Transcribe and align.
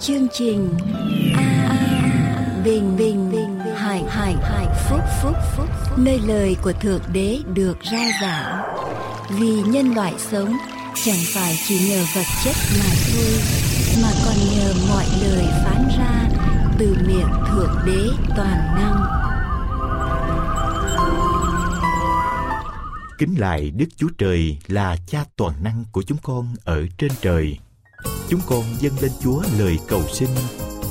chương 0.00 0.28
trình 0.32 0.70
a 1.36 2.62
bình 2.64 2.96
bình 2.96 3.32
bình 3.32 3.58
hải 3.74 4.04
hải 4.08 4.34
hải 4.42 4.66
phúc 4.88 5.00
phúc 5.22 5.34
phúc. 5.56 5.68
Nơi 5.98 6.20
lời 6.26 6.56
của 6.62 6.72
thượng 6.72 7.00
đế 7.12 7.38
được 7.54 7.80
ra 7.80 8.10
giảng. 8.20 8.62
Vì 9.30 9.62
nhân 9.62 9.94
loại 9.94 10.14
sống, 10.18 10.56
chẳng 11.04 11.18
phải 11.34 11.58
chỉ 11.68 11.88
nhờ 11.88 12.04
vật 12.14 12.24
chất 12.44 12.56
mà 12.78 12.90
thôi, 13.12 13.40
mà 14.02 14.10
còn 14.24 14.34
nhờ 14.56 14.74
mọi 14.88 15.04
lời 15.22 15.44
phán 15.64 15.88
ra 15.98 16.28
từ 16.78 16.96
miệng 17.06 17.30
thượng 17.50 17.76
đế 17.86 18.08
toàn 18.36 18.74
năng. 18.76 19.02
Kính 23.18 23.34
lại 23.38 23.70
Đức 23.70 23.86
Chúa 23.96 24.08
Trời 24.18 24.58
là 24.66 24.96
cha 25.06 25.24
toàn 25.36 25.52
năng 25.62 25.84
của 25.92 26.02
chúng 26.02 26.18
con 26.22 26.54
ở 26.64 26.86
trên 26.98 27.10
trời. 27.20 27.58
Chúng 28.28 28.40
con 28.46 28.64
dâng 28.80 28.98
lên 29.00 29.12
Chúa 29.22 29.42
lời 29.58 29.78
cầu 29.88 30.02
xin, 30.12 30.28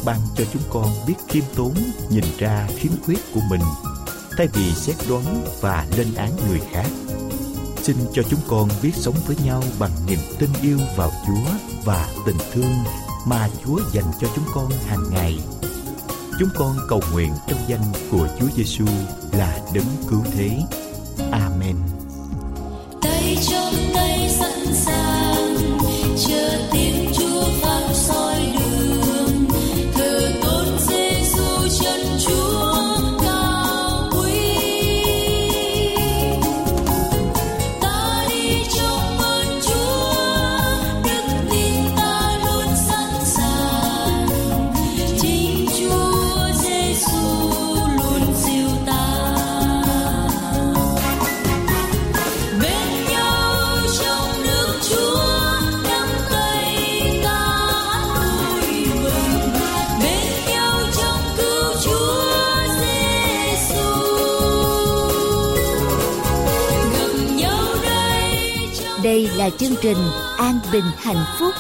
ban 0.06 0.20
cho 0.38 0.44
chúng 0.54 0.62
con 0.70 0.88
biết 1.08 1.14
khiêm 1.28 1.44
tốn 1.56 1.74
nhìn 2.10 2.24
ra 2.38 2.68
khiếm 2.78 2.92
khuyết 3.06 3.20
của 3.34 3.40
mình, 3.50 3.62
thay 4.38 4.48
vì 4.54 4.74
xét 4.74 4.96
đoán 5.10 5.46
và 5.62 5.88
lên 5.98 6.08
án 6.16 6.32
người 6.50 6.60
khác. 6.72 6.88
Xin 7.84 7.96
cho 8.14 8.24
chúng 8.30 8.40
con 8.48 8.70
biết 8.82 8.92
sống 8.96 9.16
với 9.28 9.36
nhau 9.46 9.64
bằng 9.80 9.92
niềm 10.08 10.20
tin 10.40 10.50
yêu 10.62 10.78
vào 10.96 11.12
Chúa 11.28 11.52
và 11.86 12.10
tình 12.26 12.38
thương 12.54 12.74
mà 13.26 13.50
Chúa 13.66 13.80
dành 13.94 14.12
cho 14.22 14.28
chúng 14.36 14.46
con 14.54 14.70
hàng 14.86 15.04
ngày. 15.12 15.40
Chúng 16.40 16.50
con 16.56 16.78
cầu 16.90 17.02
nguyện 17.14 17.34
trong 17.48 17.60
danh 17.68 17.84
của 18.12 18.28
Chúa 18.40 18.48
Giêsu 18.56 18.86
là 19.32 19.60
đấng 19.74 19.86
cứu 20.10 20.22
thế. 20.32 20.60
Đây 69.04 69.30
là 69.38 69.50
chương 69.50 69.76
trình 69.82 69.98
an 70.38 70.60
bình 70.72 70.86
hạnh 70.98 71.26
phúc. 71.40 71.54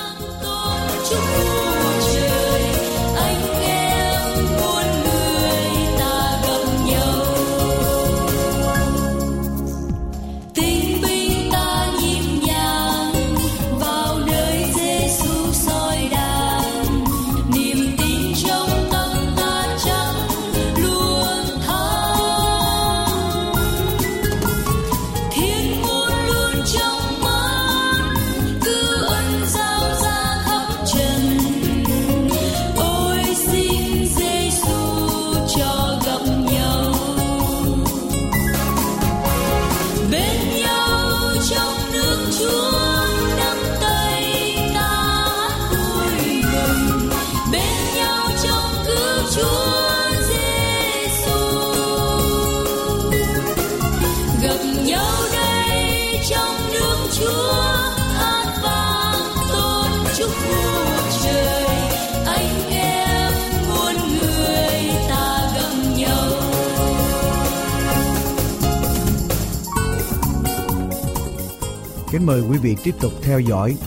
Kính 72.15 72.25
mời 72.25 72.41
quý 72.41 72.57
vị 72.57 72.75
tiếp 72.83 72.95
tục 73.01 73.11
theo 73.21 73.39
dõi 73.39 73.77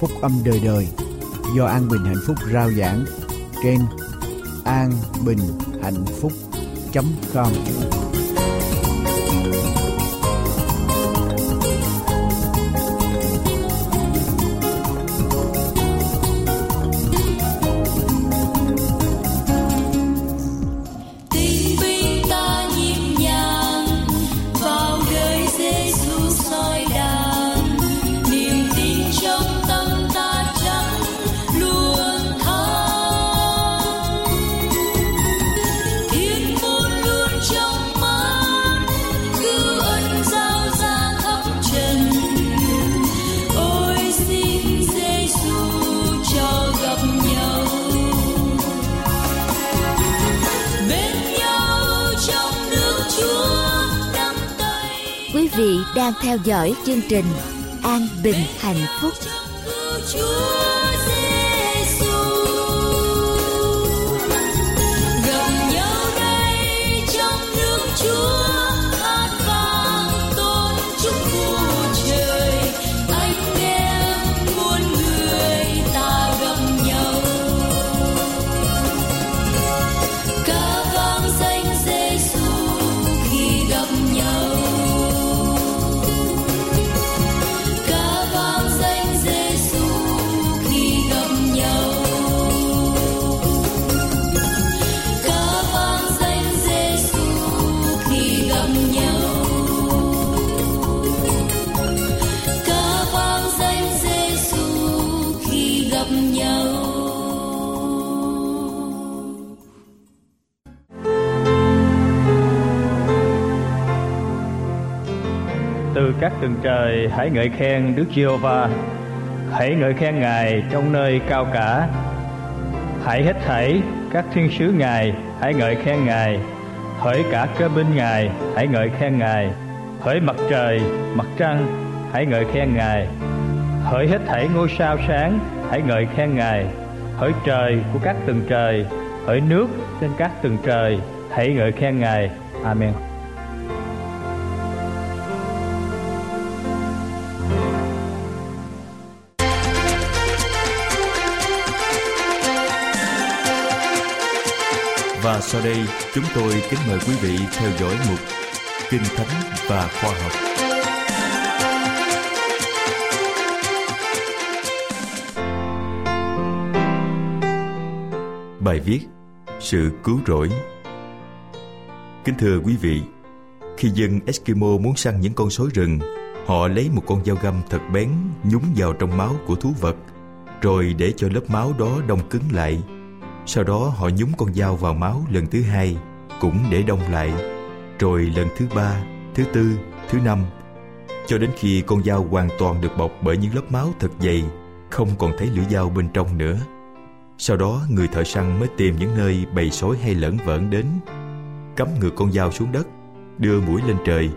Phúc 0.00 0.10
âm 0.20 0.32
đời 0.44 0.60
đời 0.64 0.86
do 1.56 1.66
An 1.66 1.88
Bình 1.88 2.04
Hạnh 2.04 2.22
Phúc 2.26 2.36
rao 2.52 2.72
giảng 2.72 3.04
trên 3.62 3.78
an 4.64 4.92
bình 5.24 5.38
hạnh 5.82 6.04
phúc 6.20 6.32
com. 7.34 8.01
Đang 56.02 56.12
theo 56.22 56.38
dõi 56.44 56.74
chương 56.86 57.00
trình 57.08 57.24
an 57.82 58.08
bình 58.22 58.44
hạnh 58.60 58.86
phúc. 59.00 59.12
Chúa 60.12 60.61
các 116.22 116.32
tầng 116.40 116.56
trời, 116.62 117.08
hãy 117.16 117.30
ngợi 117.30 117.48
khen 117.48 117.96
Đức 117.96 118.04
Giê-hô-va. 118.16 118.68
Hãy 119.52 119.74
ngợi 119.74 119.94
khen 119.94 120.20
Ngài 120.20 120.62
trong 120.70 120.92
nơi 120.92 121.20
cao 121.28 121.46
cả. 121.52 121.88
Hãy 123.04 123.24
hết 123.24 123.36
thảy 123.46 123.80
các 124.12 124.24
thiên 124.34 124.50
sứ 124.50 124.72
ngài, 124.72 125.12
hãy 125.40 125.54
ngợi 125.54 125.74
khen 125.74 126.04
ngài. 126.04 126.38
Hỡi 126.98 127.24
cả 127.30 127.46
cơ 127.58 127.68
binh 127.68 127.86
ngài, 127.94 128.30
hãy 128.56 128.66
ngợi 128.66 128.90
khen 128.98 129.18
ngài. 129.18 129.50
Hỡi 130.00 130.20
mặt 130.20 130.36
trời, 130.50 130.80
mặt 131.14 131.26
trăng, 131.38 131.66
hãy 132.12 132.26
ngợi 132.26 132.44
khen 132.52 132.74
ngài. 132.74 133.06
Hỡi 133.84 134.08
hết 134.08 134.20
thảy 134.26 134.48
ngôi 134.54 134.68
sao 134.78 134.96
sáng, 135.08 135.38
hãy 135.70 135.82
ngợi 135.82 136.06
khen 136.16 136.34
ngài. 136.34 136.66
Hỡi 137.16 137.32
trời 137.44 137.78
của 137.92 137.98
các 138.02 138.16
tầng 138.26 138.42
trời, 138.48 138.86
hỡi 139.26 139.40
nước 139.40 139.66
trên 140.00 140.10
các 140.18 140.42
tầng 140.42 140.58
trời, 140.64 140.98
hãy 141.30 141.48
ngợi 141.48 141.72
khen 141.72 141.98
ngài. 141.98 142.30
Amen. 142.64 143.11
Sau 155.42 155.60
đây 155.64 155.76
chúng 156.14 156.24
tôi 156.34 156.62
kính 156.70 156.80
mời 156.88 156.98
quý 157.06 157.14
vị 157.22 157.38
theo 157.52 157.70
dõi 157.80 157.94
mục 158.10 158.18
Kinh 158.90 159.02
Thánh 159.16 159.28
và 159.68 159.90
Khoa 160.00 160.10
học. 160.22 160.32
Bài 168.60 168.80
viết 168.80 169.00
Sự 169.60 169.90
cứu 170.04 170.20
rỗi 170.26 170.50
Kính 172.24 172.34
thưa 172.38 172.58
quý 172.64 172.76
vị, 172.80 173.02
khi 173.76 173.88
dân 173.88 174.20
Eskimo 174.26 174.66
muốn 174.80 174.96
săn 174.96 175.20
những 175.20 175.34
con 175.34 175.50
sói 175.50 175.66
rừng, 175.74 175.98
họ 176.46 176.68
lấy 176.68 176.90
một 176.92 177.02
con 177.06 177.24
dao 177.24 177.36
găm 177.42 177.54
thật 177.70 177.80
bén 177.92 178.10
nhúng 178.44 178.64
vào 178.76 178.92
trong 178.92 179.16
máu 179.16 179.36
của 179.46 179.54
thú 179.54 179.74
vật, 179.80 179.96
rồi 180.62 180.94
để 180.98 181.12
cho 181.16 181.28
lớp 181.28 181.50
máu 181.50 181.72
đó 181.78 182.00
đông 182.08 182.28
cứng 182.28 182.42
lại 182.52 182.82
sau 183.46 183.64
đó 183.64 183.92
họ 183.96 184.08
nhúng 184.18 184.32
con 184.38 184.54
dao 184.54 184.76
vào 184.76 184.94
máu 184.94 185.22
lần 185.30 185.46
thứ 185.46 185.62
hai 185.62 185.96
Cũng 186.40 186.58
để 186.70 186.82
đông 186.82 187.00
lại. 187.12 187.32
Rồi 187.98 188.32
lần 188.36 188.48
thứ 188.56 188.66
ba, 188.74 189.02
thứ 189.34 189.44
tư, 189.52 189.78
thứ 190.08 190.18
năm 190.24 190.44
Cho 191.26 191.38
đến 191.38 191.50
khi 191.56 191.80
con 191.80 192.04
dao 192.04 192.26
hoàn 192.30 192.48
toàn 192.58 192.80
được 192.80 192.96
bọc 192.98 193.10
bởi 193.22 193.36
những 193.36 193.54
lớp 193.54 193.72
máu 193.72 193.88
thật 194.00 194.10
dày 194.20 194.44
Không 194.90 195.08
còn 195.18 195.32
thấy 195.38 195.48
lưỡi 195.54 195.64
dao 195.70 195.90
bên 195.90 196.08
trong 196.14 196.38
nữa. 196.38 196.58
Sau 197.38 197.56
đó 197.56 197.80
người 197.88 198.08
thợ 198.08 198.24
săn 198.24 198.58
mới 198.58 198.68
tìm 198.76 198.96
những 198.96 199.16
nơi 199.16 199.46
bầy 199.54 199.70
sói 199.70 199.96
hay 200.02 200.14
lẫn 200.14 200.36
vẩn 200.44 200.70
đến 200.70 200.86
Cắm 201.76 201.88
ngược 202.00 202.10
con 202.16 202.32
dao 202.32 202.52
xuống 202.52 202.72
đất 202.72 202.86
Đưa 203.38 203.60
mũi 203.60 203.82
lên 203.86 203.96
trời. 204.04 204.30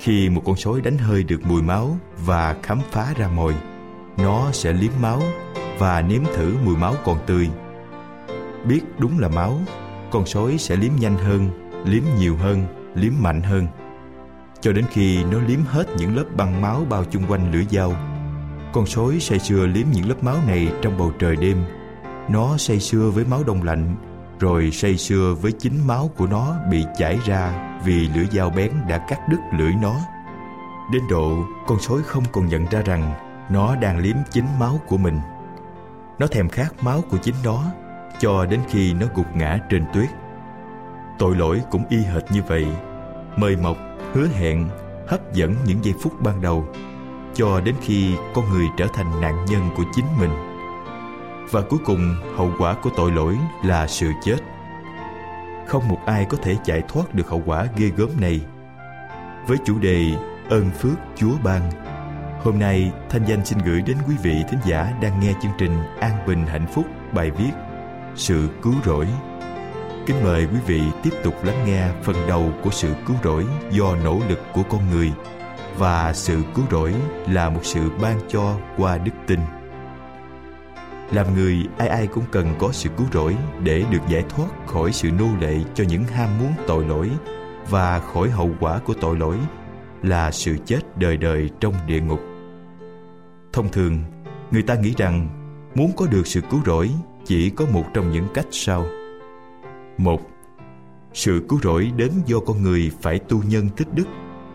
Khi 0.00 0.28
một 0.28 0.42
con 0.44 0.56
sói 0.56 0.80
đánh 0.80 0.98
hơi 0.98 1.22
được 1.22 1.40
mùi 1.46 1.62
máu 1.62 1.96
Và 2.26 2.56
khám 2.62 2.80
phá 2.90 3.14
ra 3.16 3.28
mồi 3.28 3.54
Nó 4.16 4.52
sẽ 4.52 4.72
liếm 4.72 4.92
máu 5.02 5.22
Và 5.78 6.02
nếm 6.02 6.22
thử 6.24 6.54
mùi 6.64 6.76
máu 6.76 6.94
còn 7.04 7.18
tươi 7.26 7.48
biết 8.64 8.80
đúng 8.98 9.18
là 9.18 9.28
máu, 9.28 9.58
con 10.10 10.26
sói 10.26 10.58
sẽ 10.58 10.76
liếm 10.76 10.92
nhanh 11.00 11.16
hơn, 11.16 11.50
liếm 11.84 12.02
nhiều 12.18 12.36
hơn, 12.36 12.66
liếm 12.94 13.12
mạnh 13.18 13.42
hơn. 13.42 13.66
Cho 14.60 14.72
đến 14.72 14.84
khi 14.90 15.24
nó 15.24 15.38
liếm 15.40 15.60
hết 15.64 15.86
những 15.96 16.16
lớp 16.16 16.24
băng 16.36 16.62
máu 16.62 16.84
bao 16.90 17.04
chung 17.04 17.22
quanh 17.28 17.52
lưỡi 17.52 17.64
dao, 17.70 17.94
con 18.72 18.86
sói 18.86 19.20
say 19.20 19.38
sưa 19.38 19.66
liếm 19.66 19.86
những 19.92 20.08
lớp 20.08 20.24
máu 20.24 20.36
này 20.46 20.72
trong 20.82 20.98
bầu 20.98 21.12
trời 21.18 21.36
đêm. 21.36 21.64
Nó 22.28 22.56
say 22.56 22.80
sưa 22.80 23.10
với 23.10 23.24
máu 23.24 23.44
đông 23.46 23.62
lạnh, 23.62 23.96
rồi 24.40 24.70
say 24.70 24.96
sưa 24.96 25.34
với 25.40 25.52
chính 25.52 25.86
máu 25.86 26.10
của 26.16 26.26
nó 26.26 26.54
bị 26.70 26.84
chảy 26.98 27.18
ra 27.26 27.74
vì 27.84 28.08
lưỡi 28.08 28.26
dao 28.32 28.50
bén 28.50 28.72
đã 28.88 28.98
cắt 28.98 29.18
đứt 29.30 29.38
lưỡi 29.58 29.72
nó. 29.82 29.94
Đến 30.92 31.02
độ 31.10 31.44
con 31.66 31.78
sói 31.80 32.02
không 32.02 32.24
còn 32.32 32.46
nhận 32.46 32.66
ra 32.66 32.82
rằng 32.84 33.14
nó 33.50 33.76
đang 33.76 33.98
liếm 33.98 34.16
chính 34.30 34.46
máu 34.58 34.80
của 34.86 34.96
mình. 34.96 35.20
Nó 36.18 36.26
thèm 36.26 36.48
khát 36.48 36.84
máu 36.84 37.02
của 37.10 37.16
chính 37.16 37.34
nó 37.44 37.62
cho 38.18 38.46
đến 38.46 38.60
khi 38.68 38.94
nó 38.94 39.06
gục 39.14 39.36
ngã 39.36 39.58
trên 39.70 39.84
tuyết. 39.94 40.08
Tội 41.18 41.36
lỗi 41.36 41.60
cũng 41.70 41.84
y 41.88 41.98
hệt 41.98 42.32
như 42.32 42.42
vậy, 42.42 42.66
mời 43.36 43.56
mọc, 43.56 43.76
hứa 44.12 44.26
hẹn, 44.26 44.68
hấp 45.08 45.32
dẫn 45.32 45.54
những 45.66 45.84
giây 45.84 45.94
phút 46.02 46.12
ban 46.22 46.40
đầu, 46.40 46.68
cho 47.34 47.60
đến 47.60 47.74
khi 47.80 48.14
con 48.34 48.50
người 48.50 48.66
trở 48.76 48.86
thành 48.94 49.20
nạn 49.20 49.44
nhân 49.44 49.62
của 49.76 49.84
chính 49.94 50.04
mình. 50.20 50.30
Và 51.50 51.60
cuối 51.60 51.78
cùng, 51.84 52.14
hậu 52.36 52.52
quả 52.58 52.74
của 52.82 52.90
tội 52.96 53.12
lỗi 53.12 53.38
là 53.64 53.86
sự 53.86 54.10
chết. 54.22 54.36
Không 55.66 55.88
một 55.88 55.98
ai 56.06 56.24
có 56.24 56.38
thể 56.42 56.56
chạy 56.64 56.82
thoát 56.88 57.14
được 57.14 57.28
hậu 57.28 57.42
quả 57.46 57.66
ghê 57.76 57.90
gớm 57.96 58.08
này. 58.20 58.40
Với 59.46 59.58
chủ 59.64 59.78
đề 59.78 60.04
ơn 60.50 60.70
phước 60.70 60.98
Chúa 61.16 61.32
ban, 61.44 61.70
hôm 62.42 62.58
nay 62.58 62.92
Thanh 63.10 63.24
Danh 63.24 63.44
xin 63.44 63.58
gửi 63.58 63.82
đến 63.82 63.96
quý 64.08 64.14
vị 64.22 64.44
thính 64.48 64.60
giả 64.64 64.92
đang 65.02 65.20
nghe 65.20 65.32
chương 65.42 65.52
trình 65.58 65.78
An 66.00 66.12
Bình 66.26 66.46
Hạnh 66.46 66.66
Phúc 66.72 66.86
bài 67.12 67.30
viết 67.30 67.50
sự 68.18 68.48
cứu 68.62 68.74
rỗi. 68.84 69.06
Kính 70.06 70.24
mời 70.24 70.46
quý 70.52 70.58
vị 70.66 70.82
tiếp 71.02 71.10
tục 71.24 71.34
lắng 71.44 71.64
nghe 71.66 71.88
phần 72.02 72.16
đầu 72.28 72.52
của 72.62 72.70
sự 72.70 72.94
cứu 73.06 73.16
rỗi 73.24 73.44
do 73.70 73.96
nỗ 74.04 74.20
lực 74.28 74.38
của 74.54 74.62
con 74.70 74.90
người 74.90 75.12
và 75.76 76.12
sự 76.12 76.42
cứu 76.54 76.64
rỗi 76.70 76.94
là 77.28 77.50
một 77.50 77.60
sự 77.62 77.80
ban 78.02 78.20
cho 78.28 78.56
qua 78.76 78.98
đức 78.98 79.12
tin. 79.26 79.40
Làm 81.12 81.34
người, 81.34 81.66
ai 81.78 81.88
ai 81.88 82.06
cũng 82.06 82.24
cần 82.32 82.54
có 82.58 82.68
sự 82.72 82.90
cứu 82.96 83.06
rỗi 83.12 83.36
để 83.62 83.84
được 83.90 84.02
giải 84.08 84.24
thoát 84.28 84.48
khỏi 84.66 84.92
sự 84.92 85.10
nô 85.10 85.26
lệ 85.40 85.56
cho 85.74 85.84
những 85.88 86.04
ham 86.04 86.28
muốn 86.38 86.52
tội 86.66 86.84
lỗi 86.84 87.10
và 87.70 87.98
khỏi 87.98 88.30
hậu 88.30 88.50
quả 88.60 88.78
của 88.78 88.94
tội 89.00 89.16
lỗi 89.16 89.36
là 90.02 90.30
sự 90.30 90.56
chết 90.66 90.80
đời 90.96 91.16
đời 91.16 91.50
trong 91.60 91.74
địa 91.86 92.00
ngục. 92.00 92.20
Thông 93.52 93.68
thường, 93.68 93.98
người 94.50 94.62
ta 94.62 94.74
nghĩ 94.74 94.94
rằng 94.96 95.28
muốn 95.74 95.92
có 95.96 96.06
được 96.06 96.26
sự 96.26 96.40
cứu 96.50 96.60
rỗi 96.66 96.90
chỉ 97.28 97.50
có 97.50 97.66
một 97.72 97.84
trong 97.94 98.10
những 98.10 98.26
cách 98.34 98.46
sau. 98.50 98.86
Một, 99.98 100.20
sự 101.12 101.42
cứu 101.48 101.58
rỗi 101.62 101.92
đến 101.96 102.10
do 102.26 102.38
con 102.40 102.62
người 102.62 102.90
phải 103.00 103.18
tu 103.18 103.42
nhân 103.42 103.68
tích 103.76 103.88
đức, 103.94 104.04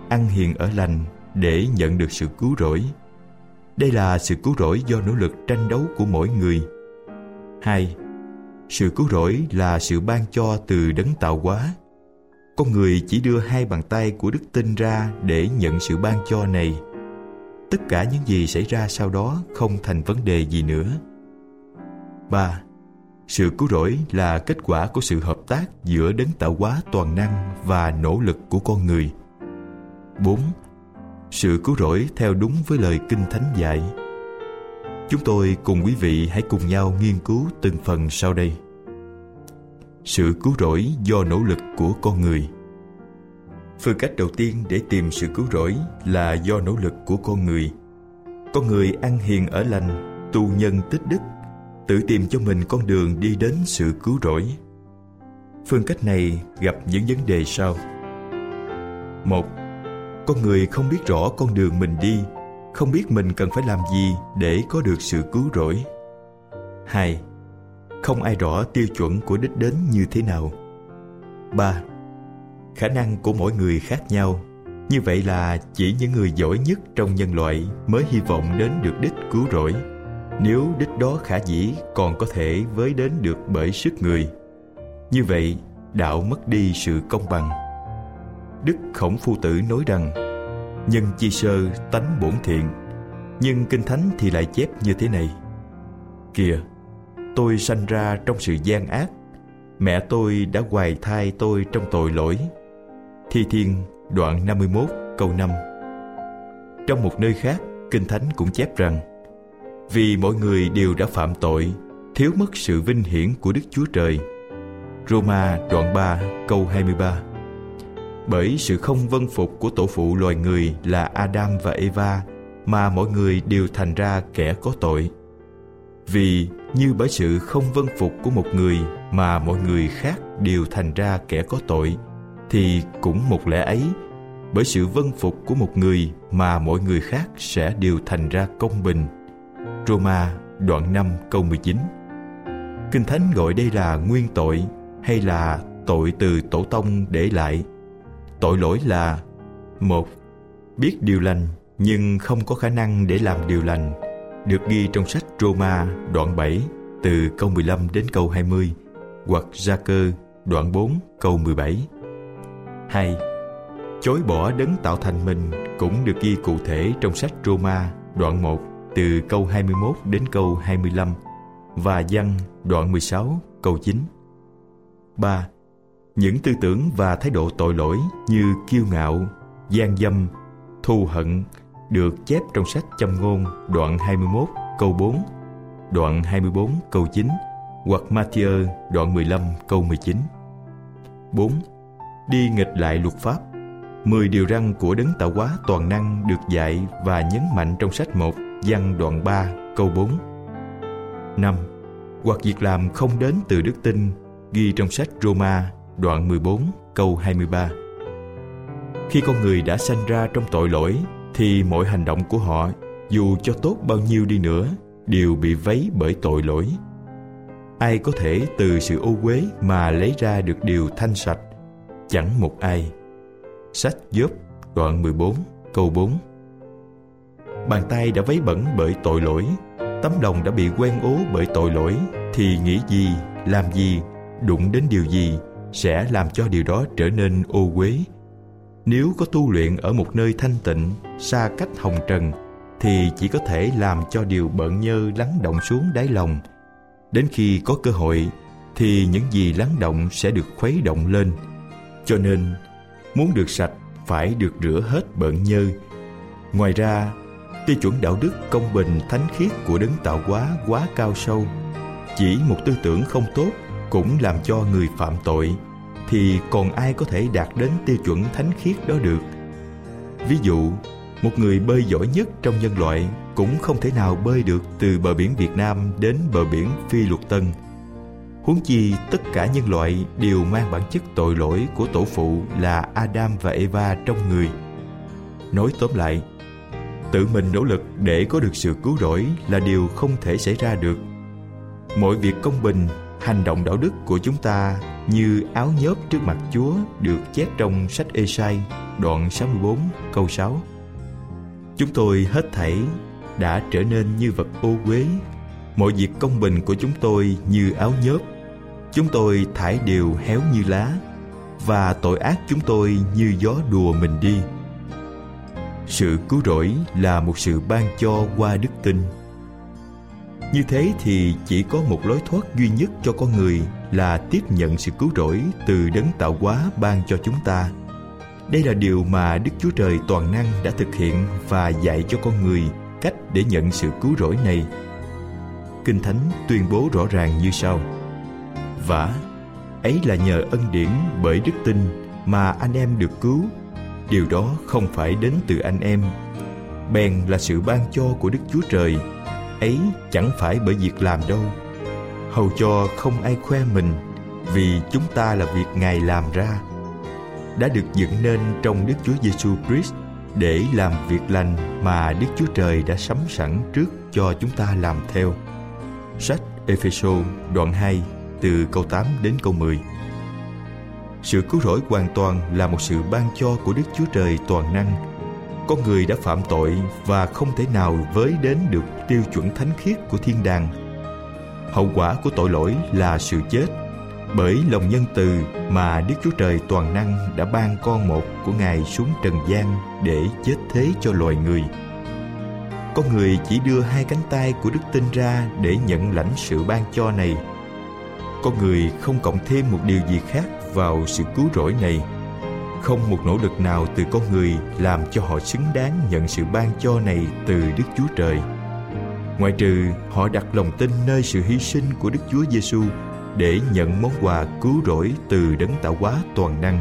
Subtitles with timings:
[0.10, 1.06] ăn hiền ở lành
[1.36, 2.84] để nhận được sự cứu rỗi.
[3.78, 6.62] Đây là sự cứu rỗi do nỗ lực tranh đấu của mỗi người.
[7.62, 7.96] Hai,
[8.70, 11.74] sự cứu rỗi là sự ban cho từ đấng tạo hóa.
[12.56, 16.18] Con người chỉ đưa hai bàn tay của đức tin ra để nhận sự ban
[16.30, 16.80] cho này.
[17.72, 20.88] Tất cả những gì xảy ra sau đó không thành vấn đề gì nữa.
[22.30, 22.62] 3.
[23.28, 27.16] Sự cứu rỗi là kết quả của sự hợp tác giữa đấng tạo hóa toàn
[27.16, 29.12] năng và nỗ lực của con người.
[30.24, 30.40] 4.
[31.32, 33.84] Sự cứu rỗi theo đúng với lời Kinh Thánh dạy.
[35.10, 38.54] Chúng tôi cùng quý vị hãy cùng nhau nghiên cứu từng phần sau đây.
[40.04, 42.50] Sự cứu rỗi do nỗ lực của con người.
[43.80, 45.76] Phương cách đầu tiên để tìm sự cứu rỗi
[46.06, 47.72] là do nỗ lực của con người.
[48.54, 49.90] Con người ăn hiền ở lành,
[50.34, 51.20] tu nhân tích đức
[51.88, 54.58] tự tìm cho mình con đường đi đến sự cứu rỗi.
[55.68, 57.76] Phương cách này gặp những vấn đề sau.
[59.26, 59.46] Một,
[60.28, 62.20] con người không biết rõ con đường mình đi,
[62.74, 65.84] không biết mình cần phải làm gì để có được sự cứu rỗi.
[66.88, 67.22] Hai,
[68.04, 70.52] không ai rõ tiêu chuẩn của đích đến như thế nào.
[71.58, 71.82] Ba,
[72.76, 74.40] khả năng của mỗi người khác nhau,
[74.90, 78.72] như vậy là chỉ những người giỏi nhất trong nhân loại mới hy vọng đến
[78.84, 79.74] được đích cứu rỗi
[80.42, 84.30] nếu đích đó khả dĩ còn có thể với đến được bởi sức người,
[85.12, 85.58] như vậy
[85.94, 87.50] đạo mất đi sự công bằng.
[88.66, 90.14] Đức khổng phu tử nói rằng,
[90.88, 92.70] nhân chi sơ tánh bổn thiện,
[93.40, 95.30] nhưng kinh thánh thì lại chép như thế này.
[96.34, 96.60] Kìa,
[97.36, 99.10] tôi sanh ra trong sự gian ác,
[99.80, 102.38] mẹ tôi đã hoài thai tôi trong tội lỗi.
[103.32, 105.50] Thi thiên, đoạn 51 câu 5
[106.88, 107.62] trong một nơi khác,
[107.92, 109.13] kinh thánh cũng chép rằng
[109.94, 111.74] vì mọi người đều đã phạm tội
[112.16, 114.20] thiếu mất sự vinh hiển của Đức Chúa Trời.
[115.10, 117.22] Roma đoạn 3 câu 23
[118.28, 122.22] Bởi sự không vân phục của tổ phụ loài người là Adam và Eva
[122.66, 125.10] mà mọi người đều thành ra kẻ có tội.
[126.08, 128.78] Vì như bởi sự không vân phục của một người
[129.12, 131.98] mà mọi người khác đều thành ra kẻ có tội,
[132.50, 133.82] thì cũng một lẽ ấy,
[134.54, 138.48] bởi sự vân phục của một người mà mọi người khác sẽ đều thành ra
[138.60, 139.08] công bình.
[139.88, 141.78] Roma, đoạn 5 câu 19
[142.92, 144.64] Kinh Thánh gọi đây là nguyên tội
[145.04, 147.64] hay là tội từ tổ tông để lại.
[148.40, 149.20] Tội lỗi là,
[149.80, 150.08] một,
[150.78, 151.48] Biết điều lành
[151.78, 153.94] nhưng không có khả năng để làm điều lành,
[154.48, 156.62] được ghi trong sách Roma, đoạn 7
[157.04, 158.74] từ câu 15 đến câu 20
[159.26, 160.12] hoặc Gia Cơ,
[160.46, 161.88] đoạn 4 câu 17.
[162.90, 163.16] 2.
[164.02, 168.42] Chối bỏ đấng tạo thành mình cũng được ghi cụ thể trong sách Roma, đoạn
[168.42, 168.60] 1
[168.96, 171.08] từ câu 21 đến câu 25
[171.76, 172.34] và văn
[172.64, 173.98] đoạn 16 câu 9.
[175.18, 175.48] 3.
[176.16, 177.98] Những tư tưởng và thái độ tội lỗi
[178.28, 179.20] như kiêu ngạo,
[179.70, 180.28] gian dâm,
[180.84, 181.44] thù hận
[181.90, 184.48] được chép trong sách châm ngôn đoạn 21
[184.80, 185.24] câu 4,
[185.92, 187.28] đoạn 24 câu 9
[187.86, 190.18] hoặc Matthew đoạn 15 câu 19.
[191.32, 191.52] 4.
[192.30, 193.38] Đi nghịch lại luật pháp
[194.06, 197.92] Mười điều răn của đấng tạo hóa toàn năng được dạy và nhấn mạnh trong
[197.92, 198.36] sách 1
[198.66, 200.10] văn đoạn 3 câu 4.
[201.38, 201.56] 5.
[202.24, 204.12] Hoặc việc làm không đến từ đức tin,
[204.54, 206.62] ghi trong sách Roma, đoạn 14
[206.96, 207.70] câu 23.
[209.10, 210.98] Khi con người đã sanh ra trong tội lỗi,
[211.34, 212.70] thì mọi hành động của họ,
[213.10, 214.68] dù cho tốt bao nhiêu đi nữa,
[215.08, 216.68] đều bị vấy bởi tội lỗi.
[217.80, 221.40] Ai có thể từ sự ô uế mà lấy ra được điều thanh sạch?
[222.08, 222.92] Chẳng một ai.
[223.74, 224.32] Sách Gióp
[224.76, 225.36] đoạn 14
[225.74, 226.12] câu 4
[227.70, 229.46] Bàn tay đã vấy bẩn bởi tội lỗi.
[229.78, 231.96] Tấm lòng đã bị quen ố bởi tội lỗi.
[232.34, 233.08] Thì nghĩ gì,
[233.48, 234.02] làm gì,
[234.42, 235.38] đụng đến điều gì
[235.74, 238.00] Sẽ làm cho điều đó trở nên ô uế.
[238.86, 242.32] Nếu có tu luyện ở một nơi thanh tịnh Xa cách hồng trần
[242.80, 246.40] Thì chỉ có thể làm cho điều bận nhơ lắng động xuống đáy lòng.
[247.12, 248.28] Đến khi có cơ hội
[248.76, 251.32] Thì những gì lắng động sẽ được khuấy động lên.
[252.06, 252.54] Cho nên
[253.16, 253.72] muốn được sạch
[254.08, 255.66] phải được rửa hết bận nhơ.
[256.54, 257.12] Ngoài ra
[257.68, 261.46] tiêu chuẩn đạo đức công bình thánh khiết của đấng tạo hóa quá cao sâu.
[262.18, 263.50] Chỉ một tư tưởng không tốt
[263.90, 265.56] cũng làm cho người phạm tội
[266.10, 269.20] thì còn ai có thể đạt đến tiêu chuẩn thánh khiết đó được?
[270.28, 270.72] Ví dụ
[271.22, 275.00] một người bơi giỏi nhất trong nhân loại cũng không thể nào bơi được từ
[275.00, 277.44] bờ biển việt nam đến bờ biển phi luật tân.
[278.44, 282.44] Huống chi tất cả nhân loại đều mang bản chất tội lỗi của tổ phụ
[282.60, 284.50] là Adam và Eva trong người.
[285.52, 286.22] Nói tóm lại,
[287.14, 290.56] tự mình nỗ lực để có được sự cứu rỗi là điều không thể xảy
[290.56, 290.98] ra được.
[291.98, 292.88] Mọi việc công bình,
[293.22, 297.48] hành động đạo đức của chúng ta như áo nhớp trước mặt Chúa được chép
[297.58, 298.64] trong sách Esai
[299.00, 299.78] đoạn 64
[300.14, 300.62] câu 6.
[301.78, 302.78] Chúng tôi hết thảy
[303.40, 305.06] đã trở nên như vật ô uế
[305.76, 308.18] mọi việc công bình của chúng tôi như áo nhớp
[308.92, 310.92] chúng tôi thải đều héo như lá
[311.66, 314.38] và tội ác chúng tôi như gió đùa mình đi
[315.88, 319.02] sự cứu rỗi là một sự ban cho qua đức tin.
[320.54, 323.62] Như thế thì chỉ có một lối thoát duy nhất cho con người
[323.92, 327.70] là tiếp nhận sự cứu rỗi từ đấng tạo hóa ban cho chúng ta.
[328.52, 332.18] Đây là điều mà đức chúa trời toàn năng đã thực hiện và dạy cho
[332.24, 332.64] con người
[333.02, 334.66] cách để nhận sự cứu rỗi này.
[335.86, 337.80] Kinh thánh tuyên bố rõ ràng như sau.
[338.88, 339.16] Vả,
[339.84, 340.90] ấy là nhờ ân điển
[341.24, 341.78] bởi đức tin
[342.26, 343.46] mà anh em được cứu
[344.10, 346.04] điều đó không phải đến từ anh em.
[346.94, 348.98] Bèn là sự ban cho của đức chúa trời.
[349.60, 349.80] Ấy
[350.12, 351.40] chẳng phải bởi việc làm đâu.
[352.32, 353.94] Hầu cho không ai khoe mình,
[354.54, 356.60] vì chúng ta là việc ngài làm ra.
[357.60, 359.94] Đã được dựng nên trong đức chúa giêsu christ
[360.36, 364.76] để làm việc lành mà đức chúa trời đã sắm sẵn trước cho chúng ta
[364.80, 365.34] làm theo.
[366.20, 367.10] Sách epheso
[367.54, 368.02] đoạn 2
[368.42, 369.80] từ câu 8 đến câu 10.
[371.24, 374.74] Sự cứu rỗi hoàn toàn là một sự ban cho của Đức Chúa Trời toàn
[374.74, 374.92] năng.
[375.68, 379.70] Con người đã phạm tội và không thể nào với đến được tiêu chuẩn thánh
[379.78, 380.68] khiết của thiên đàng.
[381.72, 383.66] Hậu quả của tội lỗi là sự chết.
[384.36, 385.40] Bởi lòng nhân từ
[385.70, 389.76] mà Đức Chúa Trời toàn năng đã ban con một của Ngài xuống trần gian
[390.04, 391.64] để chết thế cho loài người.
[392.96, 396.64] Con người chỉ đưa hai cánh tay của đức tin ra để nhận lãnh sự
[396.64, 397.38] ban cho này–
[398.44, 402.02] con người không cộng thêm một điều gì khác vào sự cứu rỗi này
[402.82, 406.44] không một nỗ lực nào từ con người làm cho họ xứng đáng nhận sự
[406.54, 408.40] ban cho này từ đức chúa trời
[409.40, 412.84] ngoại trừ, họ đặt lòng tin nơi sự hy sinh của Đức Chúa Giêsu
[413.38, 416.80] để nhận món quà cứu rỗi từ đấng tạo hóa toàn năng.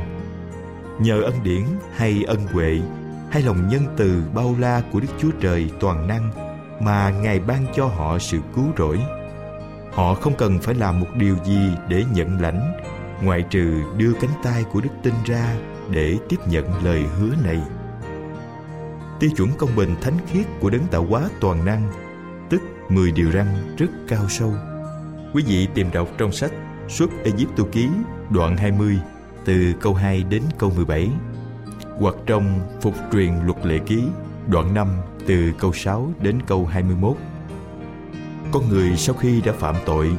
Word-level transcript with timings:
Nhờ 1.01 1.23
ân 1.23 1.35
điển 1.43 1.63
hay 1.97 2.25
ân 2.27 2.47
huệ 2.53 2.81
hay 3.31 3.43
lòng 3.43 3.69
nhân 3.69 3.83
từ 3.97 4.23
bao 4.35 4.55
la 4.59 4.83
của 4.93 5.01
Đức 5.01 5.09
Chúa 5.19 5.31
Trời 5.41 5.71
toàn 5.81 6.09
năng 6.09 6.31
mà 6.81 7.11
Ngài 7.11 7.41
ban 7.41 7.67
cho 7.75 7.87
họ 7.87 8.19
sự 8.19 8.39
cứu 8.55 8.65
rỗi. 8.79 8.99
Họ 9.93 10.15
không 10.15 10.35
cần 10.39 10.59
phải 10.59 10.75
làm 10.75 11.01
một 11.01 11.09
điều 11.17 11.37
gì 11.45 11.71
để 11.89 12.05
nhận 12.15 12.41
lãnh 12.41 12.73
ngoại 13.25 13.43
trừ 13.43 13.83
đưa 13.97 14.12
cánh 14.21 14.31
tay 14.43 14.64
của 14.73 14.81
đức 14.81 14.91
tin 15.02 15.14
ra 15.25 15.57
để 15.91 16.19
tiếp 16.29 16.37
nhận 16.49 16.85
lời 16.85 17.02
hứa 17.19 17.35
này. 17.45 17.61
Tiêu 19.21 19.31
chuẩn 19.37 19.49
công 19.59 19.76
bình 19.76 19.95
thánh 20.00 20.17
khiết 20.26 20.47
của 20.61 20.71
đấng 20.71 20.87
tạo 20.87 21.07
hóa 21.07 21.29
toàn 21.41 21.64
năng, 21.64 21.93
tức 22.50 22.62
10 22.88 23.12
điều 23.12 23.33
răn 23.33 23.47
rất 23.79 23.91
cao 24.09 24.29
sâu. 24.29 24.55
Quý 25.35 25.43
vị 25.47 25.69
tìm 25.75 25.91
đọc 25.93 26.09
trong 26.19 26.33
sách 26.33 26.52
Xuất 26.88 27.11
Egypto 27.25 27.64
ký 27.73 27.88
đoạn 28.31 28.57
20 28.57 28.99
từ 29.45 29.73
câu 29.81 29.95
2 29.95 30.23
đến 30.23 30.43
câu 30.59 30.73
17 30.76 31.11
hoặc 31.99 32.14
trong 32.26 32.61
Phục 32.81 32.95
truyền 33.12 33.33
luật 33.45 33.67
lệ 33.67 33.79
ký 33.87 34.02
đoạn 34.49 34.75
5 34.75 34.88
từ 35.26 35.52
câu 35.59 35.73
6 35.73 36.12
đến 36.21 36.43
câu 36.47 36.67
21. 36.67 37.17
Con 38.52 38.69
người 38.69 38.97
sau 38.97 39.14
khi 39.14 39.41
đã 39.41 39.52
phạm 39.52 39.75
tội, 39.87 40.11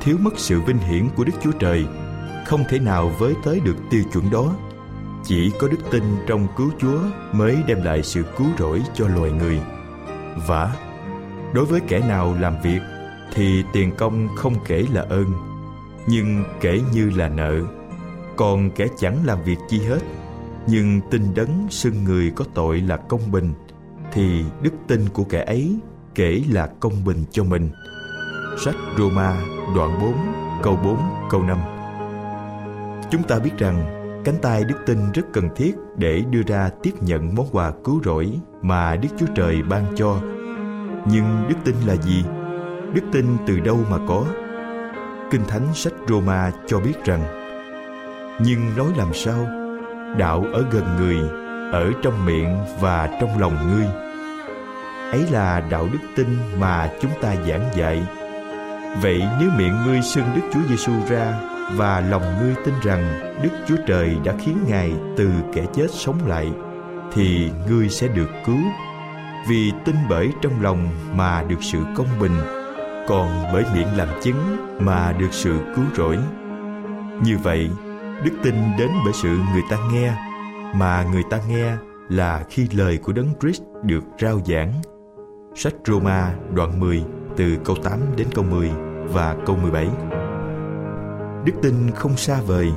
thiếu 0.00 0.16
mất 0.20 0.34
sự 0.36 0.60
vinh 0.60 0.78
hiển 0.78 1.08
của 1.16 1.24
Đức 1.24 1.32
Chúa 1.42 1.52
Trời, 1.52 1.86
không 2.46 2.64
thể 2.68 2.78
nào 2.78 3.08
với 3.18 3.34
tới 3.44 3.60
được 3.60 3.76
tiêu 3.90 4.02
chuẩn 4.12 4.30
đó. 4.30 4.54
Chỉ 5.24 5.52
có 5.58 5.68
đức 5.68 5.90
tin 5.90 6.02
trong 6.26 6.46
cứu 6.56 6.70
Chúa 6.78 6.98
mới 7.32 7.56
đem 7.66 7.82
lại 7.82 8.02
sự 8.02 8.24
cứu 8.36 8.46
rỗi 8.58 8.82
cho 8.94 9.08
loài 9.08 9.30
người. 9.30 9.60
Và 10.46 10.76
đối 11.54 11.64
với 11.64 11.80
kẻ 11.88 11.98
nào 12.08 12.36
làm 12.40 12.54
việc 12.62 12.80
thì 13.34 13.64
tiền 13.72 13.92
công 13.98 14.28
không 14.36 14.54
kể 14.66 14.84
là 14.92 15.06
ơn, 15.08 15.26
nhưng 16.06 16.44
kể 16.60 16.80
như 16.92 17.10
là 17.10 17.28
nợ. 17.28 17.60
Còn 18.36 18.70
kẻ 18.70 18.86
chẳng 18.98 19.16
làm 19.24 19.42
việc 19.42 19.58
chi 19.68 19.80
hết, 19.80 20.00
nhưng 20.66 21.00
tin 21.10 21.22
đấng 21.34 21.66
xưng 21.70 22.04
người 22.04 22.32
có 22.36 22.44
tội 22.54 22.80
là 22.80 22.96
công 22.96 23.32
bình, 23.32 23.52
thì 24.12 24.44
đức 24.62 24.72
tin 24.86 25.08
của 25.08 25.24
kẻ 25.24 25.44
ấy 25.44 25.76
kể 26.14 26.42
là 26.50 26.68
công 26.80 27.04
bình 27.04 27.24
cho 27.30 27.44
mình. 27.44 27.70
Sách 28.64 28.76
Roma 28.98 29.42
đoạn 29.76 29.98
4 30.00 30.14
câu 30.62 30.76
4 30.84 30.96
câu 31.30 31.42
5 31.42 31.58
Chúng 33.12 33.22
ta 33.22 33.38
biết 33.38 33.50
rằng 33.58 34.02
cánh 34.24 34.34
tay 34.42 34.64
đức 34.64 34.74
tin 34.86 35.12
rất 35.14 35.22
cần 35.32 35.48
thiết 35.56 35.74
để 35.96 36.22
đưa 36.30 36.42
ra 36.46 36.70
tiếp 36.82 36.90
nhận 37.00 37.34
món 37.34 37.46
quà 37.52 37.72
cứu 37.84 38.00
rỗi 38.04 38.32
mà 38.62 38.96
Đức 38.96 39.08
Chúa 39.18 39.26
Trời 39.34 39.62
ban 39.62 39.84
cho. 39.96 40.20
Nhưng 41.06 41.44
đức 41.48 41.54
tin 41.64 41.74
là 41.86 41.96
gì? 41.96 42.24
Đức 42.94 43.02
tin 43.12 43.26
từ 43.46 43.60
đâu 43.60 43.78
mà 43.90 43.98
có? 44.08 44.24
Kinh 45.30 45.44
Thánh 45.48 45.74
sách 45.74 45.92
Roma 46.08 46.52
cho 46.66 46.80
biết 46.80 47.04
rằng 47.04 47.22
Nhưng 48.44 48.76
nói 48.76 48.88
làm 48.96 49.14
sao? 49.14 49.46
Đạo 50.18 50.44
ở 50.52 50.64
gần 50.70 50.84
người, 50.96 51.18
ở 51.72 51.92
trong 52.02 52.26
miệng 52.26 52.56
và 52.80 53.18
trong 53.20 53.38
lòng 53.38 53.70
ngươi 53.70 53.86
ấy 55.10 55.26
là 55.30 55.60
đạo 55.70 55.88
đức 55.92 55.98
tin 56.16 56.26
mà 56.58 56.90
chúng 57.00 57.12
ta 57.20 57.34
giảng 57.48 57.68
dạy 57.76 58.06
vậy 59.02 59.22
nếu 59.40 59.50
miệng 59.58 59.76
ngươi 59.86 60.02
xưng 60.02 60.24
đức 60.34 60.42
chúa 60.52 60.60
giêsu 60.68 60.92
ra 61.08 61.51
và 61.70 62.00
lòng 62.00 62.22
ngươi 62.40 62.54
tin 62.64 62.74
rằng 62.82 63.32
đức 63.42 63.50
chúa 63.68 63.76
trời 63.86 64.16
đã 64.24 64.34
khiến 64.38 64.58
ngài 64.68 64.92
từ 65.16 65.30
kẻ 65.54 65.66
chết 65.74 65.86
sống 65.90 66.18
lại, 66.26 66.52
thì 67.12 67.50
ngươi 67.68 67.88
sẽ 67.88 68.08
được 68.08 68.30
cứu. 68.46 68.60
Vì 69.48 69.72
tin 69.84 69.96
bởi 70.08 70.28
trong 70.42 70.62
lòng 70.62 70.88
mà 71.14 71.42
được 71.42 71.62
sự 71.62 71.78
công 71.96 72.18
bình, 72.20 72.36
còn 73.08 73.28
bởi 73.52 73.64
miệng 73.74 73.96
làm 73.96 74.08
chứng 74.22 74.56
mà 74.80 75.12
được 75.12 75.32
sự 75.32 75.58
cứu 75.76 75.84
rỗi. 75.96 76.18
Như 77.24 77.38
vậy, 77.38 77.70
đức 78.24 78.32
tin 78.42 78.54
đến 78.78 78.88
bởi 79.04 79.12
sự 79.12 79.28
người 79.28 79.62
ta 79.70 79.76
nghe, 79.92 80.12
mà 80.74 81.06
người 81.12 81.22
ta 81.30 81.38
nghe 81.48 81.72
là 82.08 82.44
khi 82.50 82.68
lời 82.72 82.98
của 83.02 83.12
đấng 83.12 83.28
Christ 83.40 83.62
được 83.82 84.04
rao 84.20 84.40
giảng. 84.46 84.72
Sách 85.54 85.74
Roma 85.86 86.34
đoạn 86.54 86.80
10 86.80 87.04
từ 87.36 87.56
câu 87.64 87.76
8 87.76 88.00
đến 88.16 88.26
câu 88.34 88.44
10 88.44 88.70
và 89.08 89.36
câu 89.46 89.56
17. 89.56 89.88
Đức 91.44 91.52
tin 91.62 91.90
không 91.90 92.16
xa 92.16 92.40
vời, 92.40 92.68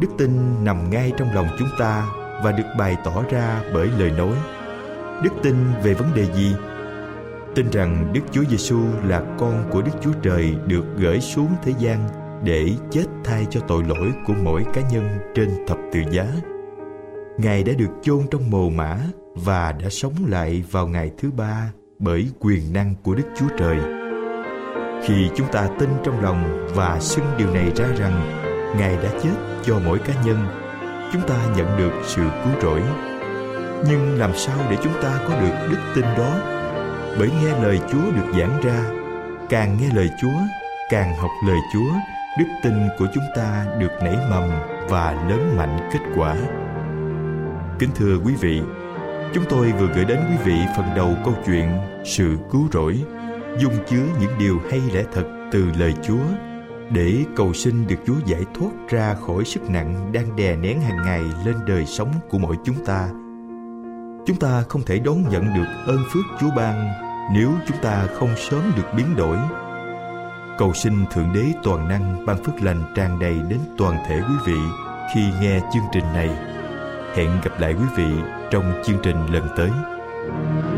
đức 0.00 0.08
tin 0.18 0.64
nằm 0.64 0.90
ngay 0.90 1.12
trong 1.18 1.34
lòng 1.34 1.46
chúng 1.58 1.68
ta 1.78 2.08
và 2.44 2.52
được 2.52 2.64
bày 2.78 2.96
tỏ 3.04 3.22
ra 3.30 3.62
bởi 3.74 3.88
lời 3.98 4.10
nói. 4.10 4.34
Đức 5.22 5.30
tin 5.42 5.54
về 5.82 5.94
vấn 5.94 6.14
đề 6.14 6.26
gì? 6.34 6.54
Tin 7.54 7.70
rằng 7.70 8.10
Đức 8.12 8.20
Chúa 8.32 8.44
Giêsu 8.50 8.80
là 9.04 9.22
con 9.38 9.64
của 9.70 9.82
Đức 9.82 9.92
Chúa 10.00 10.12
Trời 10.22 10.56
được 10.66 10.84
gửi 10.96 11.20
xuống 11.20 11.48
thế 11.62 11.72
gian 11.78 12.08
để 12.44 12.70
chết 12.90 13.04
thay 13.24 13.46
cho 13.50 13.60
tội 13.60 13.84
lỗi 13.84 14.12
của 14.26 14.34
mỗi 14.42 14.64
cá 14.74 14.88
nhân 14.90 15.18
trên 15.34 15.50
thập 15.66 15.78
tự 15.92 16.00
giá. 16.10 16.26
Ngài 17.38 17.64
đã 17.64 17.72
được 17.78 17.90
chôn 18.02 18.20
trong 18.30 18.50
mồ 18.50 18.70
mã 18.70 18.98
và 19.34 19.72
đã 19.72 19.88
sống 19.90 20.14
lại 20.28 20.64
vào 20.70 20.88
ngày 20.88 21.10
thứ 21.18 21.30
ba 21.30 21.72
bởi 21.98 22.30
quyền 22.40 22.72
năng 22.72 22.94
của 23.02 23.14
Đức 23.14 23.24
Chúa 23.38 23.48
Trời. 23.58 23.97
Khi 25.02 25.30
chúng 25.36 25.46
ta 25.52 25.68
tin 25.78 25.88
trong 26.04 26.22
lòng 26.22 26.68
và 26.74 27.00
xưng 27.00 27.24
điều 27.38 27.54
này 27.54 27.72
ra 27.76 27.86
rằng 27.98 28.44
Ngài 28.78 28.96
đã 28.96 29.10
chết 29.22 29.34
cho 29.62 29.78
mỗi 29.84 29.98
cá 29.98 30.14
nhân, 30.24 30.38
chúng 31.12 31.22
ta 31.22 31.36
nhận 31.56 31.78
được 31.78 31.92
sự 32.04 32.22
cứu 32.44 32.52
rỗi. 32.62 32.82
Nhưng 33.88 34.18
làm 34.18 34.34
sao 34.34 34.56
để 34.70 34.76
chúng 34.82 34.92
ta 35.02 35.18
có 35.28 35.40
được 35.40 35.68
đức 35.70 35.78
tin 35.94 36.04
đó? 36.04 36.38
Bởi 37.18 37.30
nghe 37.42 37.62
lời 37.62 37.80
Chúa 37.92 38.10
được 38.16 38.32
giảng 38.38 38.60
ra, 38.62 38.84
càng 39.48 39.78
nghe 39.80 39.88
lời 39.94 40.10
Chúa, 40.20 40.38
càng 40.90 41.16
học 41.16 41.30
lời 41.46 41.58
Chúa, 41.72 41.92
đức 42.38 42.46
tin 42.62 42.74
của 42.98 43.06
chúng 43.14 43.24
ta 43.36 43.66
được 43.78 43.92
nảy 44.02 44.16
mầm 44.30 44.50
và 44.88 45.26
lớn 45.28 45.54
mạnh 45.56 45.88
kết 45.92 46.00
quả. 46.16 46.36
Kính 47.78 47.90
thưa 47.94 48.18
quý 48.24 48.34
vị, 48.40 48.62
Chúng 49.34 49.44
tôi 49.48 49.72
vừa 49.72 49.88
gửi 49.94 50.04
đến 50.04 50.18
quý 50.28 50.36
vị 50.44 50.60
phần 50.76 50.86
đầu 50.96 51.16
câu 51.24 51.34
chuyện 51.46 51.70
Sự 52.04 52.36
cứu 52.52 52.68
rỗi 52.72 53.04
dung 53.58 53.74
chứa 53.88 54.04
những 54.20 54.38
điều 54.38 54.60
hay 54.70 54.80
lẽ 54.92 55.04
thật 55.12 55.24
từ 55.52 55.64
lời 55.78 55.94
Chúa, 56.02 56.24
để 56.90 57.24
cầu 57.36 57.52
xin 57.52 57.86
được 57.86 57.96
Chúa 58.06 58.14
giải 58.26 58.44
thoát 58.54 58.70
ra 58.88 59.14
khỏi 59.14 59.44
sức 59.44 59.70
nặng 59.70 60.12
đang 60.12 60.36
đè 60.36 60.56
nén 60.56 60.80
hàng 60.80 61.02
ngày 61.04 61.22
lên 61.46 61.54
đời 61.66 61.86
sống 61.86 62.12
của 62.30 62.38
mỗi 62.38 62.56
chúng 62.64 62.84
ta. 62.84 63.08
Chúng 64.26 64.36
ta 64.36 64.62
không 64.68 64.82
thể 64.82 64.98
đón 64.98 65.22
nhận 65.28 65.54
được 65.54 65.66
ơn 65.86 65.98
phước 66.10 66.24
Chúa 66.40 66.50
ban 66.56 66.88
nếu 67.34 67.50
chúng 67.68 67.76
ta 67.82 68.06
không 68.14 68.36
sớm 68.36 68.72
được 68.76 68.94
biến 68.96 69.16
đổi. 69.16 69.36
Cầu 70.58 70.72
xin 70.74 70.92
Thượng 71.12 71.32
Đế 71.34 71.44
toàn 71.62 71.88
năng 71.88 72.26
ban 72.26 72.44
phước 72.44 72.62
lành 72.62 72.82
tràn 72.94 73.18
đầy 73.18 73.36
đến 73.48 73.58
toàn 73.78 73.96
thể 74.08 74.20
quý 74.20 74.34
vị 74.46 74.58
khi 75.14 75.20
nghe 75.40 75.60
chương 75.72 75.84
trình 75.92 76.04
này. 76.14 76.30
Hẹn 77.14 77.30
gặp 77.44 77.60
lại 77.60 77.72
quý 77.72 77.84
vị 77.96 78.22
trong 78.50 78.82
chương 78.84 78.98
trình 79.02 79.26
lần 79.32 79.48
tới. 79.56 79.70
Kính 80.28 80.77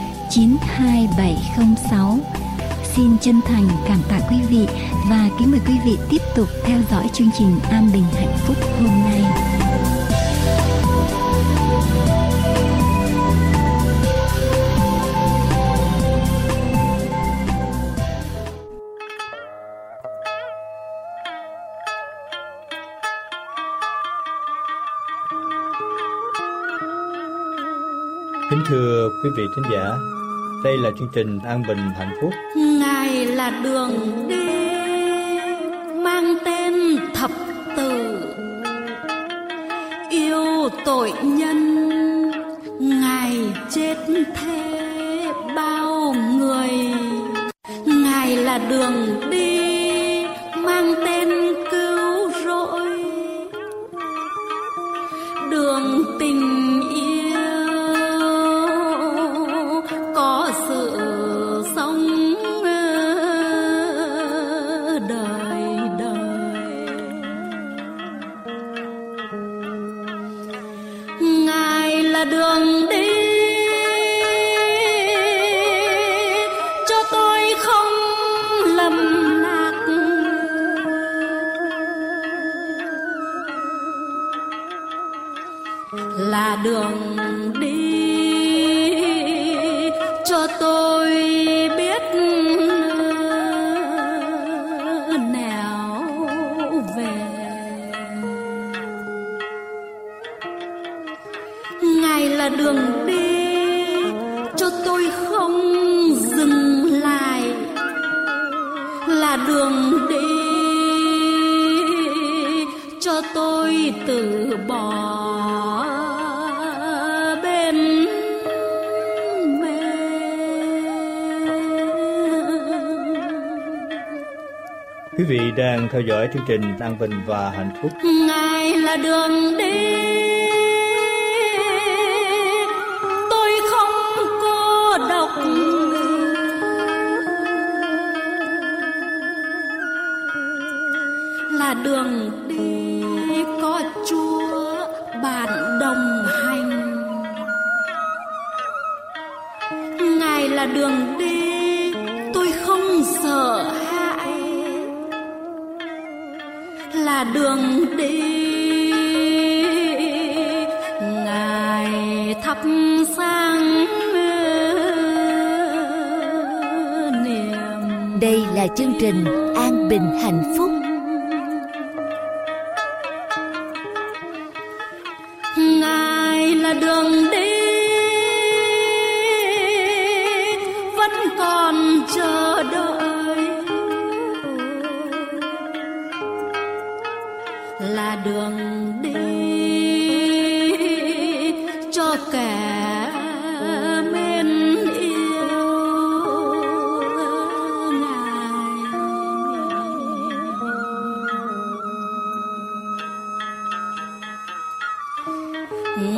92706 0.31 2.19
Xin 2.95 3.17
chân 3.21 3.41
thành 3.45 3.67
cảm 3.87 3.97
tạ 4.09 4.19
quý 4.29 4.37
vị 4.49 4.67
và 5.09 5.29
kính 5.39 5.51
mời 5.51 5.59
quý 5.67 5.73
vị 5.85 5.97
tiếp 6.09 6.21
tục 6.35 6.47
theo 6.63 6.79
dõi 6.91 7.09
chương 7.13 7.29
trình 7.37 7.59
An 7.69 7.89
Bình 7.93 8.03
Hạnh 8.13 8.37
Phúc 8.37 8.57
hôm 8.79 8.89
nay. 8.89 9.23
Kính 28.49 28.63
thưa 28.67 29.09
quý 29.23 29.29
vị 29.37 29.43
thính 29.55 29.65
giả, 29.71 29.97
đây 30.63 30.77
là 30.77 30.91
chương 30.99 31.07
trình 31.13 31.39
An 31.39 31.63
Bình 31.67 31.77
Hạnh 31.97 32.15
Phúc. 32.21 32.31
ngài 32.55 33.25
là 33.25 33.49
đường 33.63 34.27
đi 34.27 34.45
mang 36.03 36.35
tên 36.45 36.73
thập 37.13 37.31
tử 37.77 38.17
yêu 40.09 40.69
tội 40.85 41.11
nhân, 41.23 41.81
ngài 42.79 43.37
chết 43.69 43.95
thế 44.35 45.31
bao 45.55 46.15
người 46.37 46.69
ngài 47.85 48.35
là 48.35 48.57
đường 48.57 49.20
vị 125.51 125.57
đang 125.63 125.87
theo 125.91 126.01
dõi 126.01 126.29
chương 126.33 126.43
trình 126.47 126.61
An 126.79 126.99
Bình 126.99 127.11
và 127.25 127.49
Hạnh 127.49 127.71
Phúc. 127.81 127.91
ngài 128.27 128.77
là 128.77 128.97
đường 128.97 129.57
đi 129.57 129.97
tôi 133.29 133.51
không 133.71 134.25
cô 134.41 134.97
độc 135.09 135.29
là 141.51 141.73
đường 141.73 142.20
là 168.61 168.67
chương 168.75 168.93
trình 168.99 169.25
An 169.55 169.89
Bình 169.89 170.19
Hạnh 170.21 170.53
Phúc. 170.57 170.80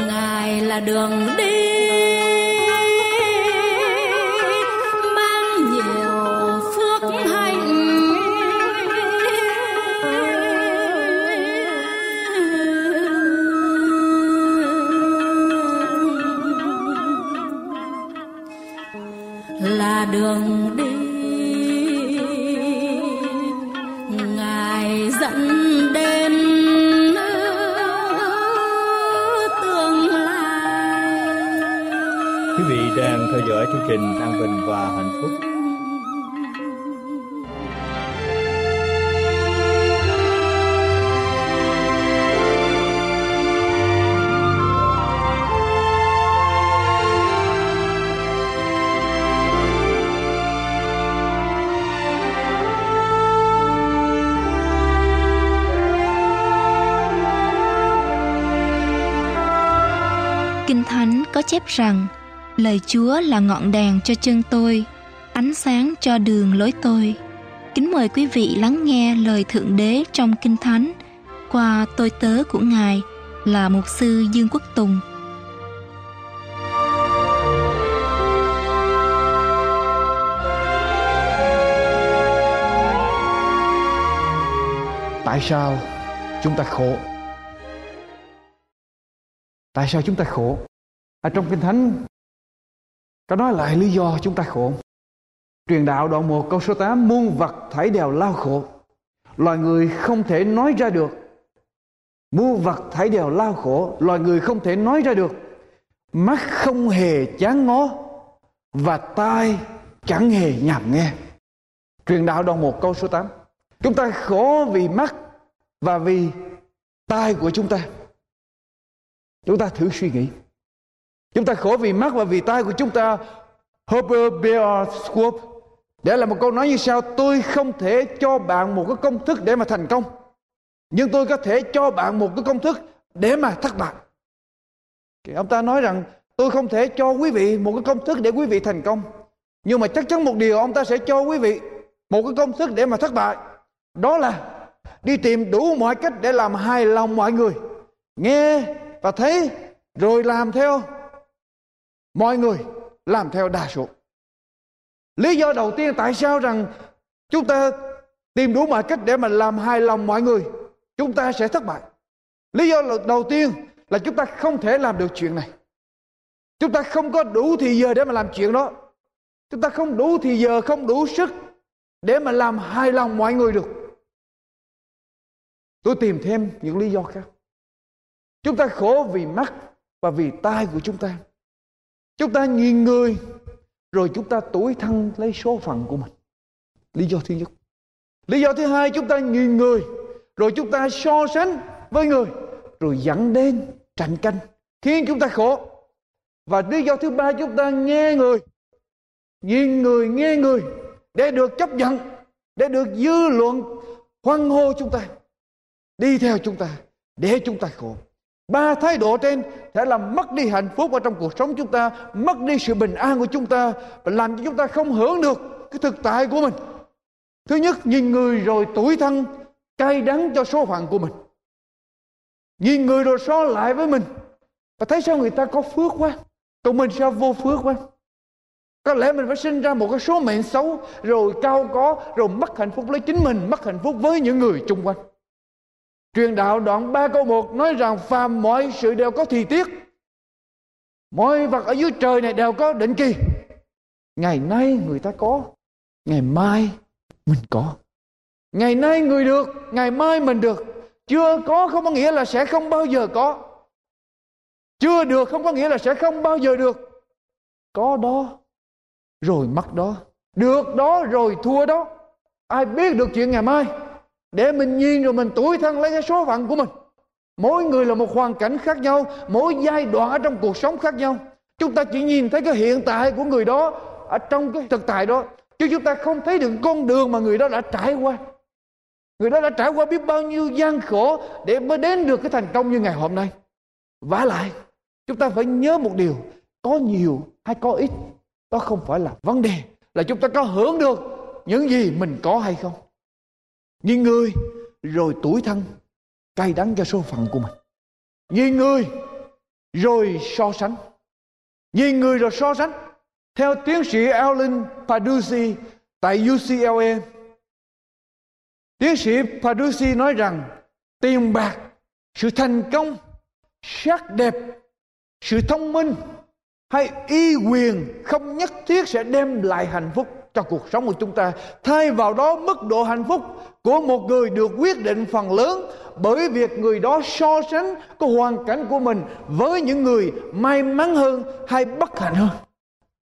Ngài 0.07 0.61
là 0.61 0.79
đường 0.79 1.27
đi. 1.37 1.92
Chép 61.47 61.67
rằng 61.67 62.07
Lời 62.57 62.79
Chúa 62.85 63.21
là 63.21 63.39
ngọn 63.39 63.71
đèn 63.71 63.99
cho 64.03 64.15
chân 64.15 64.41
tôi, 64.49 64.85
ánh 65.33 65.53
sáng 65.53 65.93
cho 66.01 66.17
đường 66.17 66.53
lối 66.53 66.73
tôi. 66.81 67.15
Kính 67.75 67.91
mời 67.91 68.09
quý 68.09 68.25
vị 68.25 68.55
lắng 68.55 68.85
nghe 68.85 69.15
lời 69.15 69.45
Thượng 69.47 69.75
Đế 69.75 70.03
trong 70.11 70.33
Kinh 70.41 70.57
Thánh 70.57 70.91
qua 71.51 71.85
tôi 71.97 72.09
tớ 72.09 72.43
của 72.49 72.59
Ngài 72.59 73.01
là 73.45 73.69
Mục 73.69 73.87
sư 73.87 74.25
Dương 74.31 74.49
Quốc 74.49 74.63
Tùng. 74.75 74.99
Tại 85.25 85.41
sao 85.41 85.79
chúng 86.43 86.55
ta 86.57 86.63
khổ? 86.63 86.97
Tại 89.73 89.87
sao 89.87 90.01
chúng 90.01 90.15
ta 90.15 90.23
khổ? 90.23 90.57
Ở 91.23 91.29
trong 91.29 91.45
Kinh 91.49 91.59
Thánh, 91.59 92.05
có 93.27 93.35
nói 93.35 93.53
lại 93.53 93.75
lý 93.75 93.89
do 93.89 94.17
chúng 94.21 94.35
ta 94.35 94.43
khổ. 94.43 94.73
Truyền 95.69 95.85
đạo 95.85 96.07
đoạn 96.07 96.27
1 96.27 96.47
câu 96.49 96.59
số 96.59 96.73
8 96.73 97.07
Muôn 97.07 97.37
vật 97.37 97.69
thảy 97.71 97.89
đều 97.89 98.11
lao 98.11 98.33
khổ. 98.33 98.63
Loài 99.37 99.57
người 99.57 99.89
không 99.89 100.23
thể 100.23 100.43
nói 100.43 100.73
ra 100.77 100.89
được. 100.89 101.09
Muôn 102.31 102.61
vật 102.61 102.83
thảy 102.91 103.09
đều 103.09 103.29
lao 103.29 103.53
khổ, 103.53 103.97
Loài 103.99 104.19
người 104.19 104.39
không 104.39 104.59
thể 104.59 104.75
nói 104.75 105.01
ra 105.01 105.13
được. 105.13 105.31
Mắt 106.13 106.39
không 106.41 106.89
hề 106.89 107.25
chán 107.25 107.65
ngó 107.65 107.89
Và 108.73 108.97
tai 108.97 109.59
chẳng 110.05 110.29
hề 110.29 110.53
nhảm 110.61 110.91
nghe. 110.91 111.13
Truyền 112.05 112.25
đạo 112.25 112.43
đoạn 112.43 112.61
1 112.61 112.81
câu 112.81 112.93
số 112.93 113.07
8 113.07 113.27
Chúng 113.79 113.93
ta 113.93 114.11
khổ 114.11 114.69
vì 114.73 114.89
mắt 114.89 115.15
Và 115.81 115.97
vì 115.97 116.29
tai 117.07 117.33
của 117.35 117.49
chúng 117.49 117.67
ta. 117.67 117.87
Chúng 119.45 119.57
ta 119.57 119.69
thử 119.69 119.89
suy 119.89 120.11
nghĩ. 120.11 120.27
Chúng 121.33 121.45
ta 121.45 121.53
khổ 121.53 121.77
vì 121.77 121.93
mắt 121.93 122.13
và 122.13 122.23
vì 122.23 122.41
tai 122.41 122.63
của 122.63 122.71
chúng 122.71 122.89
ta 122.89 123.17
Herbert 123.87 124.33
Bear 124.41 124.87
Scope 125.05 125.37
để 126.03 126.17
là 126.17 126.25
một 126.25 126.35
câu 126.39 126.51
nói 126.51 126.67
như 126.67 126.77
sau, 126.77 127.01
tôi 127.01 127.41
không 127.41 127.73
thể 127.79 128.05
cho 128.19 128.39
bạn 128.39 128.75
một 128.75 128.85
cái 128.87 128.95
công 129.01 129.25
thức 129.25 129.43
để 129.43 129.55
mà 129.55 129.65
thành 129.65 129.87
công, 129.87 130.03
nhưng 130.89 131.09
tôi 131.09 131.25
có 131.25 131.37
thể 131.37 131.61
cho 131.73 131.91
bạn 131.91 132.19
một 132.19 132.29
cái 132.35 132.43
công 132.43 132.59
thức 132.59 132.81
để 133.13 133.35
mà 133.35 133.51
thất 133.51 133.77
bại. 133.77 133.93
Thì 135.23 135.33
ông 135.33 135.47
ta 135.47 135.61
nói 135.61 135.81
rằng, 135.81 136.03
tôi 136.35 136.51
không 136.51 136.67
thể 136.67 136.87
cho 136.87 137.09
quý 137.11 137.31
vị 137.31 137.57
một 137.57 137.71
cái 137.71 137.83
công 137.85 138.05
thức 138.05 138.21
để 138.21 138.29
quý 138.29 138.45
vị 138.45 138.59
thành 138.59 138.81
công, 138.81 139.01
nhưng 139.63 139.79
mà 139.79 139.87
chắc 139.87 140.09
chắn 140.09 140.23
một 140.23 140.35
điều 140.35 140.57
ông 140.57 140.73
ta 140.73 140.83
sẽ 140.83 140.97
cho 140.97 141.21
quý 141.21 141.37
vị 141.37 141.59
một 142.09 142.21
cái 142.21 142.33
công 142.37 142.53
thức 142.53 142.69
để 142.75 142.85
mà 142.85 142.97
thất 142.97 143.13
bại. 143.13 143.37
Đó 143.93 144.17
là 144.17 144.39
đi 145.03 145.17
tìm 145.17 145.51
đủ 145.51 145.75
mọi 145.75 145.95
cách 145.95 146.13
để 146.21 146.31
làm 146.31 146.55
hài 146.55 146.85
lòng 146.85 147.15
mọi 147.15 147.31
người, 147.31 147.53
nghe 148.15 148.63
và 149.01 149.11
thấy, 149.11 149.49
rồi 149.95 150.23
làm 150.23 150.51
theo 150.51 150.81
mọi 152.13 152.37
người 152.37 152.57
làm 153.05 153.29
theo 153.31 153.49
đa 153.49 153.67
số. 153.67 153.87
Lý 155.15 155.35
do 155.35 155.53
đầu 155.53 155.71
tiên 155.77 155.93
tại 155.97 156.13
sao 156.13 156.39
rằng 156.39 156.73
chúng 157.29 157.45
ta 157.45 157.71
tìm 158.33 158.53
đủ 158.53 158.67
mọi 158.67 158.83
cách 158.83 158.99
để 159.05 159.17
mà 159.17 159.27
làm 159.27 159.57
hài 159.57 159.81
lòng 159.81 160.07
mọi 160.07 160.21
người, 160.21 160.45
chúng 160.97 161.13
ta 161.13 161.31
sẽ 161.31 161.47
thất 161.47 161.65
bại. 161.65 161.81
Lý 162.53 162.69
do 162.69 162.81
đầu 163.07 163.23
tiên 163.23 163.51
là 163.89 163.99
chúng 163.99 164.15
ta 164.15 164.25
không 164.25 164.61
thể 164.61 164.77
làm 164.77 164.97
được 164.97 165.07
chuyện 165.15 165.35
này. 165.35 165.49
Chúng 166.59 166.71
ta 166.71 166.83
không 166.83 167.11
có 167.11 167.23
đủ 167.23 167.55
thì 167.59 167.77
giờ 167.77 167.93
để 167.93 168.05
mà 168.05 168.13
làm 168.13 168.27
chuyện 168.33 168.51
đó. 168.51 168.71
Chúng 169.49 169.61
ta 169.61 169.69
không 169.69 169.97
đủ 169.97 170.17
thì 170.17 170.37
giờ 170.37 170.61
không 170.61 170.87
đủ 170.87 171.07
sức 171.07 171.31
để 172.01 172.19
mà 172.19 172.31
làm 172.31 172.57
hài 172.57 172.91
lòng 172.91 173.17
mọi 173.17 173.33
người 173.33 173.51
được. 173.51 173.65
Tôi 175.83 175.95
tìm 175.95 176.19
thêm 176.23 176.51
những 176.61 176.77
lý 176.77 176.91
do 176.91 177.03
khác. 177.03 177.23
Chúng 178.43 178.55
ta 178.55 178.67
khổ 178.67 179.09
vì 179.13 179.25
mắt 179.25 179.53
và 180.01 180.11
vì 180.11 180.31
tai 180.43 180.67
của 180.73 180.79
chúng 180.79 180.97
ta 180.97 181.17
chúng 182.17 182.33
ta 182.33 182.45
nhìn 182.45 182.83
người, 182.83 183.17
rồi 183.91 184.09
chúng 184.13 184.29
ta 184.29 184.39
tuổi 184.39 184.75
thân 184.75 185.11
lấy 185.17 185.33
số 185.33 185.57
phận 185.57 185.85
của 185.87 185.97
mình. 185.97 186.11
Lý 186.93 187.05
do 187.05 187.19
thứ 187.25 187.35
nhất. 187.35 187.51
Lý 188.27 188.41
do 188.41 188.53
thứ 188.53 188.65
hai, 188.65 188.91
chúng 188.91 189.07
ta 189.07 189.19
nhìn 189.19 189.57
người, 189.57 189.83
rồi 190.35 190.51
chúng 190.55 190.71
ta 190.71 190.89
so 190.89 191.27
sánh 191.33 191.57
với 191.91 192.05
người, 192.05 192.25
rồi 192.79 192.97
dẫn 192.97 193.33
đến 193.33 193.71
tranh 193.95 194.17
canh, 194.17 194.37
khiến 194.81 195.05
chúng 195.07 195.19
ta 195.19 195.27
khổ. 195.27 195.69
Và 196.45 196.61
lý 196.61 196.83
do 196.83 196.95
thứ 196.95 197.09
ba, 197.09 197.33
chúng 197.33 197.55
ta 197.55 197.69
nghe 197.69 198.15
người 198.15 198.39
nhìn 199.41 199.81
người, 199.81 200.07
nghe 200.07 200.35
người 200.35 200.63
để 201.13 201.31
được 201.31 201.51
chấp 201.57 201.73
nhận, 201.73 201.99
để 202.55 202.67
được 202.67 202.87
dư 202.95 203.27
luận 203.29 203.63
hoan 204.23 204.49
hô 204.49 204.73
chúng 204.73 204.89
ta, 204.91 205.09
đi 205.97 206.17
theo 206.17 206.37
chúng 206.37 206.55
ta, 206.55 206.77
để 207.17 207.39
chúng 207.45 207.59
ta 207.59 207.67
khổ 207.67 207.95
ba 208.47 208.75
thái 208.75 208.97
độ 208.97 209.17
trên 209.17 209.43
sẽ 209.73 209.85
làm 209.85 210.15
mất 210.15 210.31
đi 210.31 210.47
hạnh 210.49 210.69
phúc 210.75 210.91
ở 210.91 210.99
trong 210.99 211.15
cuộc 211.19 211.37
sống 211.37 211.55
chúng 211.55 211.67
ta, 211.67 211.91
mất 212.13 212.39
đi 212.39 212.59
sự 212.59 212.73
bình 212.73 212.95
an 212.95 213.19
của 213.19 213.25
chúng 213.25 213.45
ta, 213.45 213.73
và 214.03 214.11
làm 214.11 214.37
cho 214.37 214.43
chúng 214.43 214.55
ta 214.55 214.67
không 214.67 214.91
hưởng 214.91 215.21
được 215.21 215.41
cái 215.71 215.79
thực 215.79 216.03
tại 216.03 216.27
của 216.27 216.41
mình. 216.41 216.53
Thứ 217.49 217.55
nhất, 217.55 217.85
nhìn 217.85 218.11
người 218.11 218.39
rồi 218.39 218.67
tuổi 218.75 218.97
thân 218.97 219.25
cay 219.77 220.01
đắng 220.01 220.31
cho 220.35 220.43
số 220.43 220.65
phận 220.65 220.87
của 220.87 220.99
mình. 220.99 221.11
Nhìn 222.59 222.85
người 222.85 223.03
rồi 223.03 223.17
so 223.19 223.43
lại 223.43 223.73
với 223.73 223.87
mình. 223.87 224.01
Và 224.79 224.85
thấy 224.85 225.01
sao 225.01 225.17
người 225.17 225.29
ta 225.29 225.45
có 225.45 225.61
phước 225.61 225.91
quá? 225.97 226.17
Còn 226.63 226.77
mình 226.77 226.91
sao 226.91 227.11
vô 227.11 227.33
phước 227.33 227.59
quá? 227.63 227.75
Có 228.83 228.93
lẽ 228.93 229.11
mình 229.11 229.27
phải 229.27 229.35
sinh 229.35 229.61
ra 229.61 229.73
một 229.73 229.87
cái 229.91 229.99
số 229.99 230.19
mệnh 230.19 230.43
xấu, 230.43 230.79
rồi 231.03 231.33
cao 231.41 231.69
có, 231.73 232.03
rồi 232.15 232.27
mất 232.27 232.57
hạnh 232.57 232.71
phúc 232.71 232.89
lấy 232.89 232.99
chính 232.99 233.23
mình, 233.23 233.49
mất 233.49 233.65
hạnh 233.65 233.79
phúc 233.83 233.95
với 233.99 234.21
những 234.21 234.39
người 234.39 234.63
chung 234.67 234.81
quanh. 234.83 234.97
Truyền 236.13 236.35
đạo 236.35 236.59
đoạn 236.59 236.91
3 236.91 237.07
câu 237.07 237.25
1 237.25 237.53
nói 237.53 237.73
rằng 237.73 237.97
phàm 237.97 238.41
mọi 238.41 238.71
sự 238.71 238.93
đều 238.93 239.11
có 239.11 239.25
thì 239.25 239.43
tiết. 239.43 239.67
Mọi 241.11 241.47
vật 241.47 241.65
ở 241.65 241.71
dưới 241.71 241.91
trời 241.99 242.21
này 242.21 242.33
đều 242.33 242.53
có 242.53 242.73
định 242.73 242.93
kỳ. 242.93 243.15
Ngày 244.15 244.39
nay 244.39 244.79
người 244.87 244.99
ta 244.99 245.11
có, 245.17 245.43
ngày 246.05 246.21
mai 246.21 246.69
mình 247.25 247.39
có. 247.49 247.75
Ngày 248.51 248.75
nay 248.75 249.01
người 249.01 249.25
được, 249.25 249.47
ngày 249.71 249.91
mai 249.91 250.19
mình 250.19 250.41
được. 250.41 250.65
Chưa 251.07 251.41
có 251.45 251.67
không 251.67 251.83
có 251.83 251.91
nghĩa 251.91 252.11
là 252.11 252.25
sẽ 252.25 252.45
không 252.45 252.69
bao 252.69 252.85
giờ 252.85 253.07
có. 253.07 253.49
Chưa 254.79 255.03
được 255.03 255.29
không 255.29 255.43
có 255.43 255.51
nghĩa 255.51 255.69
là 255.69 255.77
sẽ 255.77 255.95
không 255.95 256.23
bao 256.23 256.37
giờ 256.37 256.55
được. 256.55 257.03
Có 257.73 257.97
đó, 257.97 258.39
rồi 259.21 259.47
mất 259.47 259.73
đó. 259.73 259.95
Được 260.35 260.75
đó 260.75 261.03
rồi 261.03 261.37
thua 261.43 261.65
đó. 261.65 261.97
Ai 262.47 262.65
biết 262.65 262.95
được 262.95 263.09
chuyện 263.13 263.31
ngày 263.31 263.41
mai 263.41 263.65
để 264.33 264.51
mình 264.51 264.77
nhìn 264.77 265.03
rồi 265.03 265.13
mình 265.13 265.29
tuổi 265.35 265.57
thân 265.57 265.81
lấy 265.81 265.91
cái 265.91 266.01
số 266.01 266.25
phận 266.25 266.47
của 266.47 266.55
mình. 266.55 266.69
Mỗi 267.37 267.63
người 267.63 267.85
là 267.85 267.95
một 267.95 268.13
hoàn 268.13 268.33
cảnh 268.33 268.57
khác 268.57 268.77
nhau, 268.77 269.05
mỗi 269.27 269.55
giai 269.61 269.85
đoạn 269.85 270.11
ở 270.11 270.17
trong 270.17 270.37
cuộc 270.41 270.57
sống 270.57 270.77
khác 270.77 270.95
nhau. 270.95 271.17
Chúng 271.57 271.75
ta 271.75 271.83
chỉ 271.83 272.03
nhìn 272.03 272.29
thấy 272.29 272.41
cái 272.41 272.55
hiện 272.55 272.81
tại 272.85 273.11
của 273.11 273.23
người 273.23 273.45
đó 273.45 273.69
ở 274.09 274.17
trong 274.17 274.53
cái 274.53 274.67
thực 274.69 274.87
tại 274.87 275.05
đó, 275.05 275.23
chứ 275.59 275.67
chúng 275.71 275.83
ta 275.83 275.95
không 275.95 276.21
thấy 276.25 276.39
được 276.39 276.51
con 276.63 276.87
đường 276.87 277.11
mà 277.11 277.19
người 277.19 277.37
đó 277.37 277.47
đã 277.47 277.61
trải 277.61 277.93
qua. 277.93 278.17
Người 279.19 279.29
đó 279.29 279.41
đã 279.41 279.49
trải 279.49 279.69
qua 279.69 279.85
biết 279.85 280.05
bao 280.05 280.21
nhiêu 280.21 280.47
gian 280.47 280.81
khổ 280.81 281.21
để 281.45 281.59
mới 281.59 281.77
đến 281.77 282.07
được 282.07 282.17
cái 282.21 282.29
thành 282.29 282.47
công 282.53 282.71
như 282.71 282.79
ngày 282.79 282.93
hôm 282.93 283.15
nay. 283.15 283.29
Vả 284.01 284.25
lại, 284.25 284.51
chúng 285.07 285.17
ta 285.17 285.29
phải 285.29 285.45
nhớ 285.45 285.77
một 285.77 285.95
điều, 285.95 286.15
có 286.61 286.77
nhiều 286.77 287.21
hay 287.45 287.55
có 287.55 287.71
ít, 287.71 287.89
đó 288.51 288.59
không 288.59 288.79
phải 288.87 288.99
là 288.99 289.11
vấn 289.23 289.41
đề, 289.41 289.53
là 289.93 290.03
chúng 290.03 290.19
ta 290.19 290.27
có 290.27 290.41
hưởng 290.41 290.79
được 290.79 290.99
những 291.45 291.69
gì 291.69 291.93
mình 291.97 292.19
có 292.23 292.39
hay 292.39 292.55
không. 292.55 292.71
Nhìn 293.83 294.03
người 294.03 294.33
rồi 294.83 295.15
tuổi 295.23 295.41
thân 295.41 295.63
cay 296.35 296.53
đắng 296.53 296.75
cho 296.75 296.83
số 296.83 297.01
phận 297.01 297.27
của 297.31 297.39
mình. 297.39 297.51
Nhìn 298.29 298.57
người 298.57 298.87
rồi 299.73 300.19
so 300.37 300.51
sánh. 300.51 300.75
Nhìn 301.73 301.99
người 301.99 302.17
rồi 302.17 302.31
so 302.31 302.53
sánh. 302.53 302.71
Theo 303.35 303.55
tiến 303.65 303.83
sĩ 303.83 304.05
Alan 304.05 304.65
Padusi 304.87 305.55
tại 305.99 306.29
UCLA, 306.29 306.99
tiến 308.77 308.97
sĩ 308.97 309.11
Padusi 309.41 309.95
nói 309.95 310.13
rằng 310.13 310.43
tiền 311.01 311.33
bạc, 311.33 311.57
sự 312.15 312.29
thành 312.29 312.63
công, 312.71 312.97
sắc 313.61 314.11
đẹp, 314.11 314.35
sự 315.21 315.39
thông 315.49 315.73
minh 315.73 315.95
hay 316.69 316.91
y 317.07 317.35
quyền 317.35 318.01
không 318.05 318.37
nhất 318.37 318.51
thiết 318.67 318.87
sẽ 318.87 319.03
đem 319.03 319.41
lại 319.41 319.65
hạnh 319.65 319.91
phúc 319.95 320.07
cho 320.33 320.43
cuộc 320.43 320.69
sống 320.71 320.85
của 320.85 320.93
chúng 320.93 321.15
ta 321.15 321.31
thay 321.63 321.91
vào 321.91 322.13
đó 322.13 322.35
mức 322.35 322.57
độ 322.63 322.83
hạnh 322.83 323.03
phúc 323.07 323.21
của 323.63 323.81
một 323.81 324.05
người 324.07 324.29
được 324.29 324.51
quyết 324.57 324.83
định 324.83 325.05
phần 325.11 325.33
lớn 325.33 325.71
bởi 326.01 326.29
việc 326.29 326.59
người 326.59 326.79
đó 326.79 327.01
so 327.03 327.41
sánh 327.51 327.75
cái 327.99 328.09
hoàn 328.09 328.45
cảnh 328.45 328.65
của 328.69 328.79
mình 328.79 329.03
với 329.27 329.61
những 329.61 329.83
người 329.83 330.11
may 330.33 330.63
mắn 330.63 330.95
hơn 330.95 331.23
hay 331.47 331.65
bất 331.65 331.99
hạnh 331.99 332.15
hơn. 332.15 332.29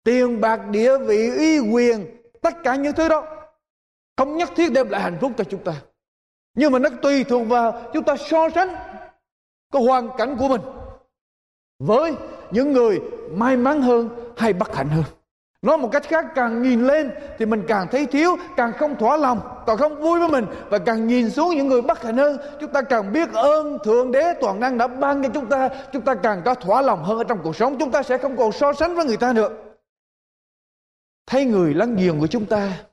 Tiền 0.03 0.41
bạc, 0.41 0.59
địa 0.71 0.97
vị, 0.97 1.29
uy 1.37 1.59
quyền, 1.59 2.05
tất 2.41 2.63
cả 2.63 2.75
những 2.75 2.93
thứ 2.93 3.09
đó 3.09 3.23
không 4.17 4.37
nhất 4.37 4.49
thiết 4.55 4.71
đem 4.71 4.89
lại 4.89 5.01
hạnh 5.01 5.17
phúc 5.21 5.31
cho 5.37 5.43
chúng 5.43 5.63
ta. 5.63 5.73
Nhưng 6.55 6.71
mà 6.71 6.79
nó 6.79 6.89
tùy 7.01 7.23
thuộc 7.23 7.47
vào 7.47 7.81
chúng 7.93 8.03
ta 8.03 8.15
so 8.17 8.49
sánh 8.49 8.75
cái 9.71 9.83
hoàn 9.83 10.09
cảnh 10.17 10.35
của 10.39 10.47
mình 10.47 10.61
với 11.79 12.13
những 12.51 12.73
người 12.73 13.01
may 13.31 13.57
mắn 13.57 13.81
hơn 13.81 14.09
hay 14.37 14.53
bất 14.53 14.75
hạnh 14.75 14.89
hơn 14.89 15.03
nói 15.61 15.77
một 15.77 15.89
cách 15.91 16.03
khác, 16.03 16.25
càng 16.35 16.61
nhìn 16.61 16.87
lên 16.87 17.11
thì 17.37 17.45
mình 17.45 17.63
càng 17.67 17.87
thấy 17.91 18.05
thiếu, 18.05 18.37
càng 18.57 18.73
không 18.77 18.95
thỏa 18.95 19.17
lòng, 19.17 19.39
càng 19.67 19.77
không 19.77 20.01
vui 20.01 20.19
với 20.19 20.29
mình. 20.29 20.45
Và 20.69 20.77
càng 20.77 21.07
nhìn 21.07 21.29
xuống 21.29 21.55
những 21.55 21.67
người 21.67 21.81
bất 21.81 22.03
hạnh 22.03 22.17
hơn 22.17 22.37
chúng 22.61 22.71
ta 22.71 22.81
càng 22.81 23.13
biết 23.13 23.33
ơn 23.33 23.77
thượng 23.83 24.11
đế 24.11 24.33
toàn 24.41 24.59
năng 24.59 24.77
đã 24.77 24.87
ban 24.87 25.23
cho 25.23 25.29
chúng 25.33 25.45
ta 25.45 25.69
chúng 25.93 26.01
ta 26.01 26.15
càng 26.15 26.41
có 26.45 26.55
thỏa 26.55 26.81
lòng 26.81 27.03
hơn 27.03 27.17
ở 27.17 27.23
trong 27.23 27.39
cuộc 27.43 27.55
sống, 27.55 27.77
chúng 27.79 27.91
ta 27.91 28.03
sẽ 28.03 28.17
không 28.17 28.37
còn 28.37 28.51
so 28.51 28.73
sánh 28.73 28.95
với 28.95 29.05
người 29.05 29.17
ta 29.17 29.33
nữa. 29.33 29.49
Thấy 31.27 31.45
người 31.45 31.73
láng 31.73 31.95
giềng 31.95 32.19
của 32.19 32.27
chúng 32.27 32.45
ta, 32.45 32.83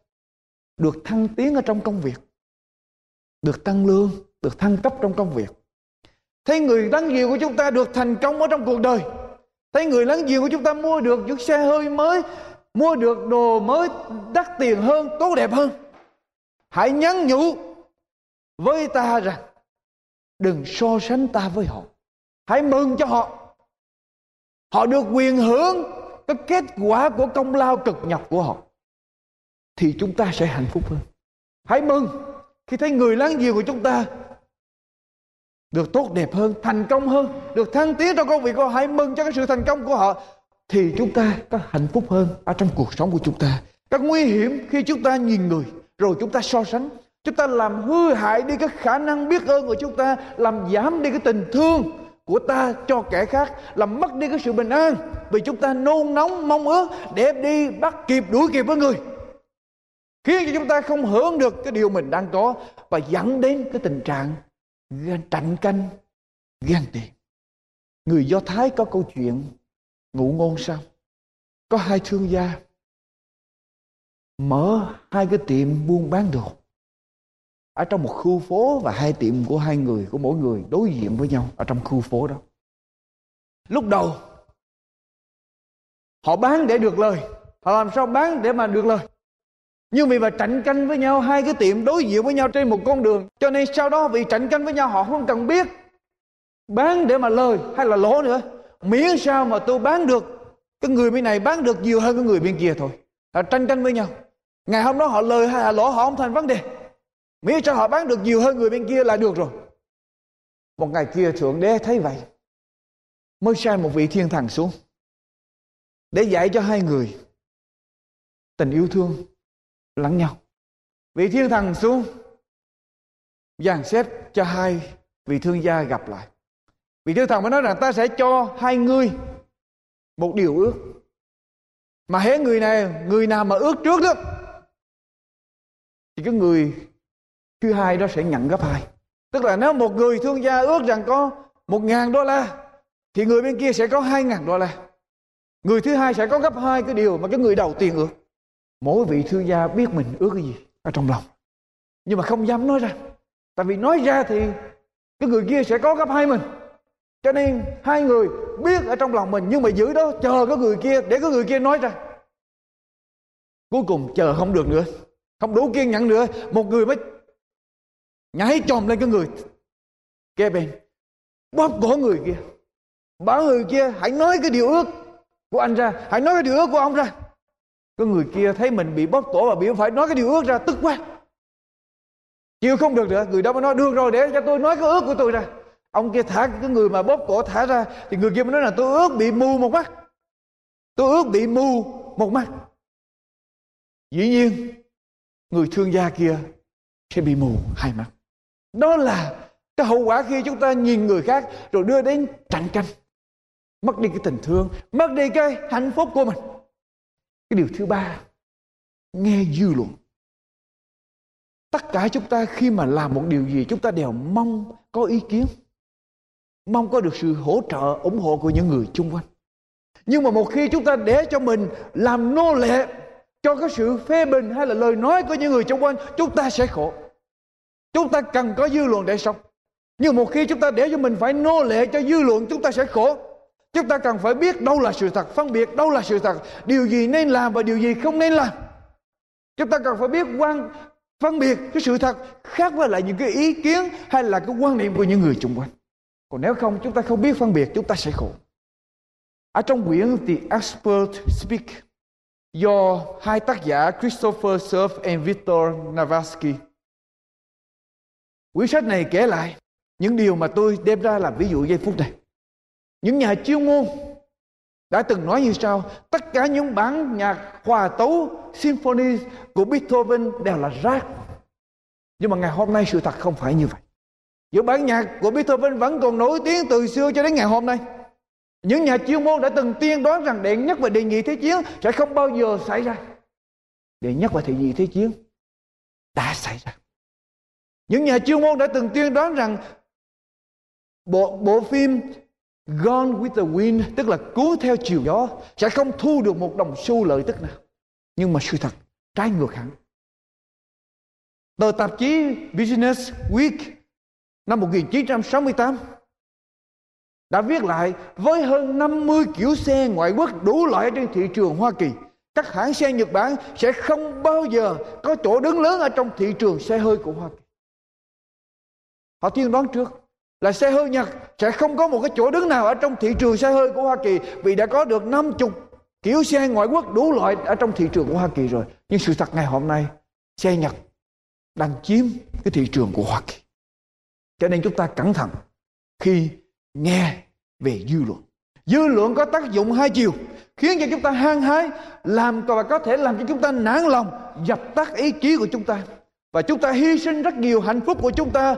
được 0.77 0.97
thăng 1.05 1.29
tiến 1.29 1.55
ở 1.55 1.61
trong 1.61 1.81
công 1.81 2.01
việc, 2.01 2.21
được 3.43 3.65
tăng 3.65 3.87
lương, 3.87 4.11
được 4.43 4.59
thăng 4.59 4.77
cấp 4.77 4.95
trong 5.03 5.15
công 5.15 5.31
việc. 5.31 5.49
Thấy 6.45 6.61
người 6.61 6.83
láng 6.83 7.09
giềng 7.09 7.31
của 7.31 7.39
chúng 7.41 7.57
ta 7.57 7.71
được 7.71 7.95
thành 7.95 8.17
công 8.17 8.41
ở 8.41 8.47
trong 8.51 8.65
cuộc 8.65 8.81
đời, 8.81 9.01
thấy 9.73 9.87
người 9.87 10.07
láng 10.07 10.27
giềng 10.27 10.41
của 10.41 10.49
chúng 10.49 10.63
ta 10.63 10.75
mua 10.75 11.01
được 11.01 11.21
những 11.27 11.39
xe 11.39 11.59
hơi 11.59 11.89
mới 11.89 12.23
mua 12.75 12.97
được 12.97 13.19
đồ 13.29 13.61
mới 13.61 13.89
đắt 14.33 14.47
tiền 14.59 14.83
hơn, 14.83 15.09
tốt 15.19 15.35
đẹp 15.37 15.53
hơn. 15.53 15.71
Hãy 16.71 16.91
nhắn 16.91 17.27
nhủ 17.27 17.57
với 18.59 18.89
ta 18.89 19.21
rằng, 19.21 19.43
đừng 20.39 20.63
so 20.67 20.99
sánh 21.01 21.29
ta 21.29 21.49
với 21.55 21.67
họ. 21.67 21.83
Hãy 22.47 22.63
mừng 22.63 22.97
cho 22.99 23.07
họ. 23.07 23.55
Họ 24.75 24.87
được 24.87 25.05
quyền 25.13 25.37
hưởng 25.37 25.83
cái 26.27 26.37
kết 26.47 26.65
quả 26.83 27.11
của 27.11 27.27
công 27.35 27.55
lao 27.55 27.77
cực 27.77 27.97
nhọc 28.05 28.27
của 28.31 28.43
họ, 28.43 28.57
thì 29.77 29.95
chúng 29.99 30.15
ta 30.15 30.31
sẽ 30.33 30.47
hạnh 30.47 30.67
phúc 30.73 30.83
hơn. 30.91 30.99
Hãy 31.65 31.83
mừng 31.83 32.09
khi 32.67 32.77
thấy 32.77 32.91
người 32.91 33.17
láng 33.17 33.39
giềng 33.39 33.55
của 33.55 33.63
chúng 33.63 33.83
ta 33.83 34.05
được 35.71 35.93
tốt 35.93 36.11
đẹp 36.13 36.35
hơn, 36.35 36.55
thành 36.63 36.87
công 36.91 37.09
hơn, 37.09 37.41
được 37.55 37.73
thăng 37.73 37.95
tiến 37.95 38.17
trong 38.17 38.29
công 38.29 38.43
việc 38.43 38.57
của 38.57 38.65
họ. 38.65 38.69
Hãy 38.69 38.89
mừng 38.89 39.15
cho 39.15 39.25
cái 39.25 39.33
sự 39.33 39.47
thành 39.47 39.65
công 39.67 39.85
của 39.85 39.97
họ 39.97 40.23
thì 40.75 40.93
chúng 40.97 41.13
ta 41.13 41.37
có 41.51 41.59
hạnh 41.71 41.87
phúc 41.93 42.05
hơn 42.11 42.29
ở 42.45 42.53
trong 42.53 42.69
cuộc 42.75 42.95
sống 42.95 43.11
của 43.11 43.19
chúng 43.19 43.39
ta. 43.39 43.63
Các 43.91 44.01
nguy 44.01 44.25
hiểm 44.25 44.67
khi 44.71 44.83
chúng 44.83 45.03
ta 45.03 45.17
nhìn 45.17 45.49
người, 45.49 45.65
rồi 45.99 46.17
chúng 46.21 46.31
ta 46.31 46.41
so 46.43 46.65
sánh. 46.65 46.89
Chúng 47.25 47.35
ta 47.35 47.47
làm 47.47 47.83
hư 47.83 48.15
hại 48.15 48.43
đi 48.43 48.57
cái 48.57 48.69
khả 48.69 48.99
năng 48.99 49.29
biết 49.29 49.47
ơn 49.47 49.67
của 49.67 49.75
chúng 49.81 49.97
ta, 49.97 50.17
làm 50.37 50.73
giảm 50.73 51.03
đi 51.03 51.11
cái 51.11 51.19
tình 51.19 51.45
thương 51.53 51.83
của 52.25 52.39
ta 52.39 52.75
cho 52.89 53.03
kẻ 53.03 53.25
khác, 53.25 53.53
làm 53.75 54.01
mất 54.01 54.15
đi 54.15 54.29
cái 54.29 54.39
sự 54.39 54.53
bình 54.53 54.69
an. 54.69 54.95
Vì 55.31 55.41
chúng 55.41 55.57
ta 55.57 55.75
nôn 55.75 56.15
nóng, 56.15 56.49
mong 56.49 56.69
ước 56.69 56.89
để 57.15 57.33
đi 57.33 57.71
bắt 57.71 57.97
kịp, 58.07 58.25
đuổi 58.31 58.49
kịp 58.53 58.63
với 58.63 58.77
người. 58.77 58.95
Khiến 60.25 60.43
cho 60.47 60.53
chúng 60.55 60.69
ta 60.69 60.81
không 60.81 61.07
hưởng 61.07 61.39
được 61.39 61.55
cái 61.65 61.73
điều 61.73 61.89
mình 61.89 62.11
đang 62.11 62.29
có 62.33 62.55
và 62.91 62.99
dẫn 62.99 63.41
đến 63.41 63.69
cái 63.73 63.81
tình 63.83 64.01
trạng 64.05 64.33
ghen 64.91 65.21
tranh 65.31 65.57
canh, 65.57 65.89
ghen 66.67 66.83
tiền 66.93 67.03
người 68.05 68.25
do 68.25 68.41
thái 68.41 68.71
có 68.71 68.85
câu 68.85 69.11
chuyện 69.15 69.43
ngụ 70.15 70.33
ngôn 70.33 70.55
sao? 70.59 70.79
Có 71.69 71.77
hai 71.77 72.01
thương 72.05 72.31
gia. 72.31 72.61
Mở 74.39 74.95
hai 75.11 75.27
cái 75.27 75.39
tiệm 75.47 75.87
buôn 75.87 76.11
bán 76.11 76.31
đồ. 76.33 76.53
Ở 77.73 77.85
trong 77.85 78.03
một 78.03 78.09
khu 78.13 78.39
phố 78.39 78.81
và 78.85 78.93
hai 78.93 79.13
tiệm 79.13 79.35
của 79.49 79.59
hai 79.59 79.77
người, 79.77 80.07
của 80.11 80.19
mỗi 80.19 80.37
người 80.37 80.65
đối 80.71 80.91
diện 80.91 81.17
với 81.17 81.29
nhau 81.29 81.49
ở 81.57 81.65
trong 81.65 81.85
khu 81.85 82.01
phố 82.01 82.27
đó. 82.27 82.37
Lúc 83.69 83.85
đầu, 83.89 84.17
họ 86.27 86.37
bán 86.37 86.67
để 86.67 86.79
được 86.79 86.99
lời. 86.99 87.21
Họ 87.63 87.73
làm 87.73 87.91
sao 87.95 88.07
bán 88.07 88.43
để 88.43 88.53
mà 88.53 88.67
được 88.67 88.85
lời? 88.85 89.07
Nhưng 89.91 90.09
vì 90.09 90.19
mà 90.19 90.31
cạnh 90.31 90.63
tranh 90.65 90.89
với 90.89 90.99
nhau, 90.99 91.21
hai 91.21 91.43
cái 91.43 91.55
tiệm 91.55 91.85
đối 91.85 92.05
diện 92.05 92.23
với 92.23 92.35
nhau 92.35 92.49
trên 92.49 92.71
một 92.71 92.81
con 92.85 93.03
đường, 93.03 93.29
cho 93.39 93.51
nên 93.51 93.67
sau 93.75 93.89
đó 93.89 94.09
vì 94.09 94.25
cạnh 94.25 94.49
tranh 94.51 94.65
với 94.65 94.75
nhau, 94.75 94.89
họ 94.89 95.05
không 95.05 95.27
cần 95.27 95.47
biết 95.47 95.67
bán 96.69 97.07
để 97.07 97.19
mà 97.19 97.29
lời 97.29 97.59
hay 97.77 97.87
là 97.87 97.97
lỗ 97.97 98.23
nữa 98.23 98.41
miễn 98.85 99.19
sao 99.19 99.45
mà 99.45 99.59
tôi 99.59 99.79
bán 99.79 100.07
được? 100.07 100.25
Cái 100.81 100.91
người 100.91 101.11
bên 101.11 101.25
này 101.25 101.41
bán 101.41 101.65
được 101.65 101.81
nhiều 101.81 102.01
hơn 102.01 102.17
cái 102.17 102.25
người 102.25 102.41
bên 102.41 102.57
kia 102.61 102.75
thôi. 102.79 102.91
Họ 103.35 103.43
tranh 103.43 103.67
tranh 103.67 103.83
với 103.83 103.93
nhau. 103.93 104.09
Ngày 104.67 104.83
hôm 104.83 104.99
đó 104.99 105.07
họ 105.07 105.21
lời 105.21 105.49
hay 105.49 105.63
là 105.63 105.73
lỗ 105.73 105.91
họ 105.91 106.05
không 106.05 106.17
thành 106.17 106.33
vấn 106.33 106.47
đề. 106.47 106.79
Miễn 107.43 107.65
sao 107.65 107.75
họ 107.75 107.89
bán 107.89 108.09
được 108.09 108.21
nhiều 108.23 108.41
hơn 108.41 108.59
người 108.59 108.71
bên 108.71 108.89
kia 108.89 109.05
là 109.05 109.17
được 109.17 109.37
rồi. 109.37 109.51
Một 110.77 110.87
ngày 110.87 111.07
kia 111.15 111.33
thượng 111.33 111.61
đế 111.61 111.79
thấy 111.79 112.01
vậy, 112.01 112.23
mới 113.41 113.55
sai 113.55 113.77
một 113.77 113.91
vị 113.95 114.07
thiên 114.07 114.29
thần 114.29 114.49
xuống, 114.49 114.71
để 116.11 116.23
dạy 116.23 116.49
cho 116.49 116.61
hai 116.61 116.83
người 116.83 117.17
tình 118.57 118.71
yêu 118.71 118.89
thương 118.89 119.25
lẫn 119.97 120.19
nhau. 120.19 120.37
Vị 121.15 121.29
thiên 121.29 121.49
thần 121.49 121.75
xuống, 121.75 122.05
dàn 123.59 123.85
xếp 123.85 124.35
cho 124.35 124.45
hai 124.45 124.95
vị 125.27 125.39
thương 125.39 125.63
gia 125.63 125.83
gặp 125.83 126.09
lại 126.09 126.29
vị 127.05 127.15
thiên 127.15 127.29
thần 127.29 127.43
mới 127.43 127.51
nói 127.51 127.63
rằng 127.63 127.77
ta 127.81 127.93
sẽ 127.93 128.09
cho 128.09 128.55
hai 128.59 128.77
người 128.77 129.11
một 130.17 130.35
điều 130.35 130.57
ước. 130.59 130.73
Mà 132.09 132.19
hễ 132.19 132.39
người 132.39 132.61
này, 132.61 133.05
người 133.07 133.27
nào 133.27 133.45
mà 133.45 133.57
ước 133.57 133.77
trước 133.85 134.03
đó, 134.03 134.15
thì 136.17 136.23
cái 136.25 136.35
người 136.35 136.75
thứ 137.61 137.73
hai 137.73 137.97
đó 137.97 138.07
sẽ 138.07 138.25
nhận 138.25 138.49
gấp 138.49 138.63
hai. 138.63 138.83
Tức 139.31 139.45
là 139.45 139.57
nếu 139.57 139.73
một 139.73 139.97
người 139.97 140.19
thương 140.19 140.43
gia 140.43 140.61
ước 140.61 140.83
rằng 140.87 141.03
có 141.07 141.31
một 141.67 141.83
ngàn 141.85 142.13
đô 142.13 142.25
la, 142.25 142.67
thì 143.15 143.25
người 143.25 143.43
bên 143.43 143.59
kia 143.59 143.73
sẽ 143.73 143.87
có 143.87 144.01
hai 144.01 144.25
ngàn 144.25 144.47
đô 144.47 144.59
la. 144.59 144.77
Người 145.63 145.81
thứ 145.81 145.95
hai 145.95 146.15
sẽ 146.15 146.27
có 146.27 146.39
gấp 146.39 146.57
hai 146.57 146.83
cái 146.83 146.95
điều 146.95 147.19
mà 147.19 147.29
cái 147.29 147.39
người 147.39 147.55
đầu 147.55 147.75
tiên 147.79 147.95
ước. 147.95 148.09
Mỗi 148.81 149.05
vị 149.05 149.25
thương 149.29 149.49
gia 149.49 149.69
biết 149.69 149.91
mình 149.91 150.07
ước 150.19 150.31
cái 150.35 150.43
gì 150.43 150.55
ở 150.83 150.91
trong 150.91 151.09
lòng. 151.09 151.23
Nhưng 152.05 152.19
mà 152.19 152.25
không 152.25 152.47
dám 152.49 152.67
nói 152.67 152.79
ra. 152.79 152.95
Tại 153.55 153.67
vì 153.67 153.77
nói 153.77 154.03
ra 154.05 154.23
thì 154.23 154.41
cái 155.19 155.29
người 155.29 155.47
kia 155.49 155.65
sẽ 155.65 155.79
có 155.79 155.95
gấp 155.95 156.09
hai 156.09 156.27
mình 156.27 156.41
cho 157.25 157.33
nên 157.33 157.65
hai 157.83 158.03
người 158.03 158.29
biết 158.65 158.87
ở 158.87 158.97
trong 158.97 159.15
lòng 159.15 159.31
mình, 159.31 159.45
nhưng 159.49 159.63
mà 159.63 159.69
giữ 159.69 159.93
đó, 159.93 160.13
chờ 160.23 160.47
cái 160.47 160.57
người 160.57 160.77
kia, 160.83 161.03
để 161.03 161.19
cái 161.21 161.31
người 161.31 161.45
kia 161.45 161.59
nói 161.59 161.79
ra. 161.79 161.95
Cuối 163.71 163.83
cùng 163.87 164.13
chờ 164.15 164.35
không 164.35 164.53
được 164.53 164.69
nữa, 164.69 164.85
không 165.41 165.55
đủ 165.55 165.71
kiên 165.75 165.91
nhẫn 165.91 166.09
nữa, 166.09 166.27
một 166.53 166.67
người 166.67 166.87
mới 166.87 166.97
nhảy 168.33 168.61
chồm 168.67 168.89
lên 168.89 168.99
cái 168.99 169.09
người 169.09 169.29
kia 170.37 170.51
bên, 170.51 170.71
bóp 171.53 171.79
cổ 171.83 171.97
người 171.97 172.21
kia. 172.27 172.37
Bảo 173.19 173.45
người 173.45 173.65
kia, 173.71 173.93
hãy 173.99 174.11
nói 174.11 174.39
cái 174.43 174.51
điều 174.51 174.69
ước 174.69 174.87
của 175.51 175.61
anh 175.61 175.75
ra, 175.75 176.07
hãy 176.11 176.21
nói 176.21 176.35
cái 176.35 176.43
điều 176.43 176.55
ước 176.55 176.67
của 176.73 176.79
ông 176.79 176.95
ra. 176.95 177.15
Cái 177.97 178.07
người 178.07 178.25
kia 178.35 178.53
thấy 178.53 178.71
mình 178.71 178.95
bị 178.95 179.07
bóp 179.07 179.25
cổ 179.33 179.49
và 179.49 179.55
bị 179.55 179.67
phải 179.79 179.91
nói 179.91 180.07
cái 180.07 180.15
điều 180.15 180.35
ước 180.35 180.45
ra, 180.45 180.59
tức 180.59 180.77
quá. 180.83 180.99
Chịu 182.61 182.77
không 182.77 182.95
được 182.95 183.09
nữa, 183.09 183.27
người 183.31 183.43
đó 183.43 183.53
mới 183.53 183.63
nói, 183.63 183.75
được 183.75 183.95
rồi, 183.95 184.11
để 184.11 184.31
cho 184.33 184.41
tôi 184.41 184.59
nói 184.59 184.77
cái 184.77 184.89
ước 184.89 185.01
của 185.07 185.15
tôi 185.15 185.33
ra 185.33 185.47
ông 185.95 186.13
kia 186.13 186.23
thả 186.23 186.47
cái 186.61 186.71
người 186.71 186.89
mà 186.89 187.03
bóp 187.03 187.21
cổ 187.27 187.43
thả 187.43 187.67
ra, 187.67 187.85
thì 188.11 188.17
người 188.17 188.31
kia 188.35 188.43
mới 188.43 188.53
nói 188.53 188.63
là 188.63 188.73
tôi 188.77 188.99
ước 188.99 189.17
bị 189.19 189.33
mù 189.33 189.59
một 189.59 189.73
mắt. 189.73 189.93
Tôi 190.95 191.17
ước 191.17 191.31
bị 191.31 191.47
mù 191.47 191.83
một 192.17 192.33
mắt. 192.33 192.47
Dĩ 194.11 194.29
nhiên, 194.29 194.83
người 195.51 195.69
thương 195.73 195.93
gia 195.93 196.11
kia 196.11 196.39
sẽ 197.15 197.23
bị 197.23 197.35
mù 197.35 197.57
hai 197.77 197.93
mắt. 197.93 198.11
Đó 198.73 198.97
là 198.97 199.49
cái 199.77 199.87
hậu 199.87 200.05
quả 200.05 200.23
khi 200.29 200.43
chúng 200.45 200.61
ta 200.61 200.73
nhìn 200.73 201.07
người 201.07 201.23
khác 201.23 201.49
rồi 201.73 201.85
đưa 201.85 202.03
đến 202.03 202.27
cạnh 202.51 202.69
tranh 202.73 202.85
mất 203.83 203.99
đi 203.99 204.09
cái 204.09 204.19
tình 204.25 204.39
thương, 204.43 204.69
mất 204.93 205.11
đi 205.17 205.23
cái 205.35 205.57
hạnh 205.71 205.93
phúc 205.97 206.09
của 206.15 206.25
mình. 206.25 206.39
Cái 207.51 207.57
điều 207.57 207.69
thứ 207.75 207.87
ba, 207.87 208.21
nghe 209.13 209.45
dư 209.45 209.75
luận. 209.75 209.89
Tất 211.71 211.83
cả 211.93 212.09
chúng 212.09 212.29
ta 212.29 212.45
khi 212.45 212.71
mà 212.71 212.87
làm 212.87 213.15
một 213.15 213.25
điều 213.29 213.49
gì, 213.49 213.65
chúng 213.69 213.81
ta 213.81 213.91
đều 213.91 214.13
mong 214.13 214.73
có 214.93 215.05
ý 215.05 215.21
kiến 215.29 215.47
mong 216.67 216.91
có 216.91 217.01
được 217.01 217.17
sự 217.17 217.35
hỗ 217.35 217.63
trợ, 217.69 217.95
ủng 218.03 218.19
hộ 218.19 218.37
của 218.37 218.51
những 218.51 218.69
người 218.69 218.87
chung 218.93 219.15
quanh. 219.15 219.25
Nhưng 220.07 220.23
mà 220.23 220.31
một 220.31 220.45
khi 220.45 220.69
chúng 220.69 220.85
ta 220.85 220.97
để 220.97 221.25
cho 221.31 221.39
mình 221.39 221.69
làm 221.95 222.35
nô 222.35 222.55
lệ 222.55 222.87
cho 223.43 223.57
cái 223.57 223.71
sự 223.71 223.99
phê 224.07 224.25
bình 224.25 224.51
hay 224.51 224.67
là 224.67 224.75
lời 224.75 224.97
nói 224.97 225.23
của 225.23 225.35
những 225.35 225.53
người 225.53 225.65
chung 225.65 225.83
quanh, 225.83 225.97
chúng 226.17 226.31
ta 226.31 226.51
sẽ 226.51 226.67
khổ. 226.67 226.93
Chúng 227.93 228.09
ta 228.09 228.21
cần 228.21 228.55
có 228.57 228.69
dư 228.69 228.85
luận 228.85 229.07
để 229.07 229.19
sống. 229.19 229.37
Nhưng 229.99 230.17
một 230.17 230.31
khi 230.33 230.47
chúng 230.47 230.61
ta 230.61 230.71
để 230.71 230.89
cho 230.91 230.97
mình 230.97 231.17
phải 231.21 231.33
nô 231.33 231.63
lệ 231.63 231.87
cho 231.87 232.03
dư 232.03 232.23
luận, 232.23 232.47
chúng 232.51 232.63
ta 232.63 232.71
sẽ 232.71 232.87
khổ. 232.87 233.17
Chúng 233.73 233.89
ta 233.89 233.99
cần 233.99 234.19
phải 234.19 234.35
biết 234.35 234.63
đâu 234.63 234.81
là 234.81 234.93
sự 234.93 235.09
thật, 235.09 235.35
phân 235.35 235.53
biệt 235.53 235.77
đâu 235.77 235.91
là 235.91 236.03
sự 236.03 236.19
thật, 236.19 236.43
điều 236.67 236.87
gì 236.87 237.07
nên 237.07 237.29
làm 237.29 237.53
và 237.53 237.63
điều 237.63 237.79
gì 237.79 237.95
không 237.95 238.19
nên 238.19 238.33
làm. 238.33 238.49
Chúng 239.57 239.71
ta 239.71 239.79
cần 239.79 239.97
phải 239.99 240.09
biết 240.09 240.27
quan, 240.39 240.71
phân 241.21 241.39
biệt 241.39 241.59
cái 241.75 241.83
sự 241.83 241.99
thật 241.99 242.17
khác 242.45 242.73
với 242.77 242.89
lại 242.89 243.03
những 243.03 243.17
cái 243.17 243.29
ý 243.29 243.63
kiến 243.63 243.89
hay 244.09 244.23
là 244.23 244.41
cái 244.41 244.57
quan 244.61 244.77
niệm 244.77 244.95
của 244.97 245.05
những 245.05 245.21
người 245.21 245.35
xung 245.35 245.55
quanh 245.59 245.69
còn 246.35 246.41
nếu 246.41 246.55
không 246.55 246.81
chúng 246.83 246.93
ta 246.93 247.03
không 247.03 247.21
biết 247.21 247.37
phân 247.39 247.53
biệt 247.53 247.71
chúng 247.75 247.87
ta 247.87 247.95
sẽ 247.95 248.11
khổ. 248.11 248.31
Ở 249.53 249.63
trong 249.63 249.87
quyển 249.87 250.27
The 250.27 250.35
Expert 250.51 251.11
Speak 251.29 251.85
do 252.53 253.07
hai 253.21 253.41
tác 253.41 253.65
giả 253.65 253.91
Christopher 253.91 254.75
Surf 254.75 255.03
and 255.03 255.25
Victor 255.25 255.75
Navasky, 255.93 256.55
quyển 258.53 258.69
sách 258.69 258.85
này 258.85 259.07
kể 259.11 259.27
lại 259.27 259.57
những 259.99 260.17
điều 260.17 260.37
mà 260.37 260.47
tôi 260.47 260.79
đem 260.85 261.01
ra 261.01 261.19
làm 261.19 261.35
ví 261.39 261.49
dụ 261.49 261.65
giây 261.65 261.79
phút 261.79 261.99
này. 261.99 262.13
Những 263.03 263.19
nhà 263.19 263.35
chuyên 263.35 263.67
môn 263.67 263.85
đã 264.91 265.03
từng 265.03 265.27
nói 265.27 265.43
như 265.43 265.53
sau 265.53 265.91
tất 266.11 266.33
cả 266.33 266.47
những 266.47 266.75
bản 266.75 267.17
nhạc 267.17 267.61
hòa 267.65 267.89
tấu 267.89 268.31
symphony 268.55 269.19
của 269.55 269.65
Beethoven 269.65 270.31
đều 270.45 270.57
là 270.57 270.69
rác. 270.69 271.07
Nhưng 272.19 272.31
mà 272.31 272.37
ngày 272.37 272.51
hôm 272.51 272.73
nay 272.73 272.85
sự 272.87 273.01
thật 273.01 273.15
không 273.19 273.35
phải 273.35 273.55
như 273.55 273.67
vậy 273.67 273.81
những 274.55 274.67
bản 274.67 274.87
nhạc 274.87 275.19
của 275.21 275.31
Beethoven 275.31 275.79
vẫn 275.79 276.01
còn 276.01 276.19
nổi 276.19 276.41
tiếng 276.45 276.65
từ 276.71 276.87
xưa 276.87 277.13
cho 277.13 277.23
đến 277.23 277.35
ngày 277.35 277.47
hôm 277.47 277.67
nay 277.67 277.79
những 278.63 278.85
nhà 278.85 278.99
chuyên 278.99 279.25
môn 279.25 279.41
đã 279.41 279.49
từng 279.57 279.75
tiên 279.81 280.03
đoán 280.03 280.25
rằng 280.25 280.43
đệ 280.43 280.57
nhất 280.57 280.79
và 280.81 280.89
đệ 280.89 281.05
nhị 281.05 281.23
thế 281.23 281.37
chiến 281.37 281.57
sẽ 281.83 281.93
không 281.93 282.15
bao 282.15 282.39
giờ 282.39 282.59
xảy 282.67 282.83
ra 282.83 282.99
đệ 284.01 284.15
nhất 284.15 284.33
và 284.33 284.43
đệ 284.47 284.55
nhị 284.55 284.73
thế 284.73 284.87
chiến 284.87 285.13
đã 286.15 286.35
xảy 286.35 286.59
ra 286.65 286.77
những 287.89 288.05
nhà 288.05 288.19
chuyên 288.19 288.41
môn 288.41 288.59
đã 288.59 288.67
từng 288.75 288.89
tiên 288.95 289.15
đoán 289.15 289.35
rằng 289.35 289.59
bộ 291.05 291.37
bộ 291.37 291.61
phim 291.61 292.01
Gone 292.67 293.11
with 293.11 293.35
the 293.35 293.43
Wind, 293.43 293.83
tức 293.97 294.09
là 294.09 294.19
cứu 294.35 294.57
theo 294.61 294.77
chiều 294.77 295.03
gió, 295.05 295.29
sẽ 295.57 295.71
không 295.71 295.99
thu 295.99 296.23
được 296.23 296.37
một 296.37 296.55
đồng 296.57 296.75
xu 296.85 297.05
lợi 297.05 297.23
tức 297.27 297.43
nào. 297.43 297.51
Nhưng 298.17 298.33
mà 298.33 298.41
sự 298.43 298.59
thật 298.61 298.71
trái 299.15 299.31
ngược 299.31 299.55
hẳn. 299.55 299.71
Tờ 301.57 301.73
tạp 301.79 301.99
chí 301.99 302.35
Business 302.53 303.13
Week 303.31 303.59
năm 304.47 304.61
1968 304.61 305.77
đã 307.31 307.43
viết 307.43 307.65
lại, 307.65 307.95
với 308.17 308.43
hơn 308.43 308.79
50 308.79 309.25
kiểu 309.37 309.55
xe 309.55 309.89
ngoại 309.89 310.11
quốc 310.11 310.45
đủ 310.45 310.67
loại 310.67 310.91
trên 310.95 311.13
thị 311.13 311.29
trường 311.35 311.57
Hoa 311.57 311.71
Kỳ. 311.71 311.91
Các 312.35 312.53
hãng 312.53 312.75
xe 312.75 312.93
Nhật 312.93 313.13
Bản 313.13 313.37
sẽ 313.57 313.73
không 313.73 314.23
bao 314.23 314.45
giờ 314.45 314.77
có 315.03 315.17
chỗ 315.23 315.41
đứng 315.41 315.61
lớn 315.61 315.81
ở 315.81 315.89
trong 315.89 316.11
thị 316.17 316.35
trường 316.39 316.61
xe 316.61 316.79
hơi 316.79 316.97
của 316.97 317.13
Hoa 317.13 317.29
Kỳ. 317.29 317.37
Họ 319.23 319.31
tiên 319.31 319.51
đoán 319.51 319.67
trước 319.73 319.93
là 320.41 320.53
xe 320.53 320.71
hơi 320.71 320.91
Nhật 320.91 321.09
sẽ 321.39 321.51
không 321.51 321.77
có 321.77 321.89
một 321.89 322.01
cái 322.03 322.11
chỗ 322.17 322.31
đứng 322.31 322.49
nào 322.49 322.67
ở 322.67 322.75
trong 322.75 322.97
thị 323.01 323.15
trường 323.19 323.37
xe 323.37 323.53
hơi 323.53 323.73
của 323.73 323.83
Hoa 323.83 323.97
Kỳ 324.05 324.19
vì 324.45 324.55
đã 324.55 324.67
có 324.67 324.85
được 324.85 325.07
50 325.07 325.51
kiểu 326.03 326.23
xe 326.23 326.49
ngoại 326.49 326.69
quốc 326.69 326.95
đủ 326.95 327.13
loại 327.13 327.37
ở 327.45 327.55
trong 327.55 327.73
thị 327.73 327.89
trường 327.93 328.09
của 328.09 328.19
Hoa 328.19 328.29
Kỳ 328.35 328.49
rồi. 328.49 328.65
Nhưng 328.89 328.99
sự 328.99 329.15
thật 329.15 329.35
ngày 329.35 329.47
hôm 329.47 329.69
nay, 329.69 329.87
xe 330.37 330.57
Nhật 330.57 330.75
đang 331.55 331.71
chiếm 331.83 332.05
cái 332.45 332.51
thị 332.53 332.69
trường 332.73 332.93
của 332.93 333.03
Hoa 333.03 333.21
Kỳ. 333.27 333.44
Cho 334.39 334.49
nên 334.49 334.63
chúng 334.63 334.77
ta 334.77 334.87
cẩn 334.87 335.15
thận 335.15 335.31
khi 336.03 336.29
nghe 336.75 337.17
về 337.61 337.81
dư 337.89 338.05
luận. 338.07 338.23
Dư 338.67 338.87
luận 338.87 339.15
có 339.15 339.25
tác 339.25 339.51
dụng 339.51 339.73
hai 339.73 339.91
chiều, 339.91 340.13
khiến 340.57 340.79
cho 340.81 340.87
chúng 340.91 341.01
ta 341.01 341.11
hăng 341.11 341.41
hái, 341.41 341.71
làm 342.05 342.47
và 342.47 342.63
có 342.63 342.79
thể 342.79 342.97
làm 342.97 343.19
cho 343.19 343.25
chúng 343.29 343.41
ta 343.41 343.53
nản 343.53 343.85
lòng, 343.85 344.11
dập 344.47 344.61
tắt 344.75 344.95
ý 344.95 345.11
chí 345.11 345.37
của 345.37 345.47
chúng 345.47 345.65
ta. 345.65 345.83
Và 346.33 346.43
chúng 346.43 346.61
ta 346.61 346.73
hy 346.73 346.99
sinh 346.99 347.23
rất 347.23 347.35
nhiều 347.35 347.61
hạnh 347.61 347.81
phúc 347.81 347.99
của 348.03 348.11
chúng 348.11 348.31
ta. 348.31 348.57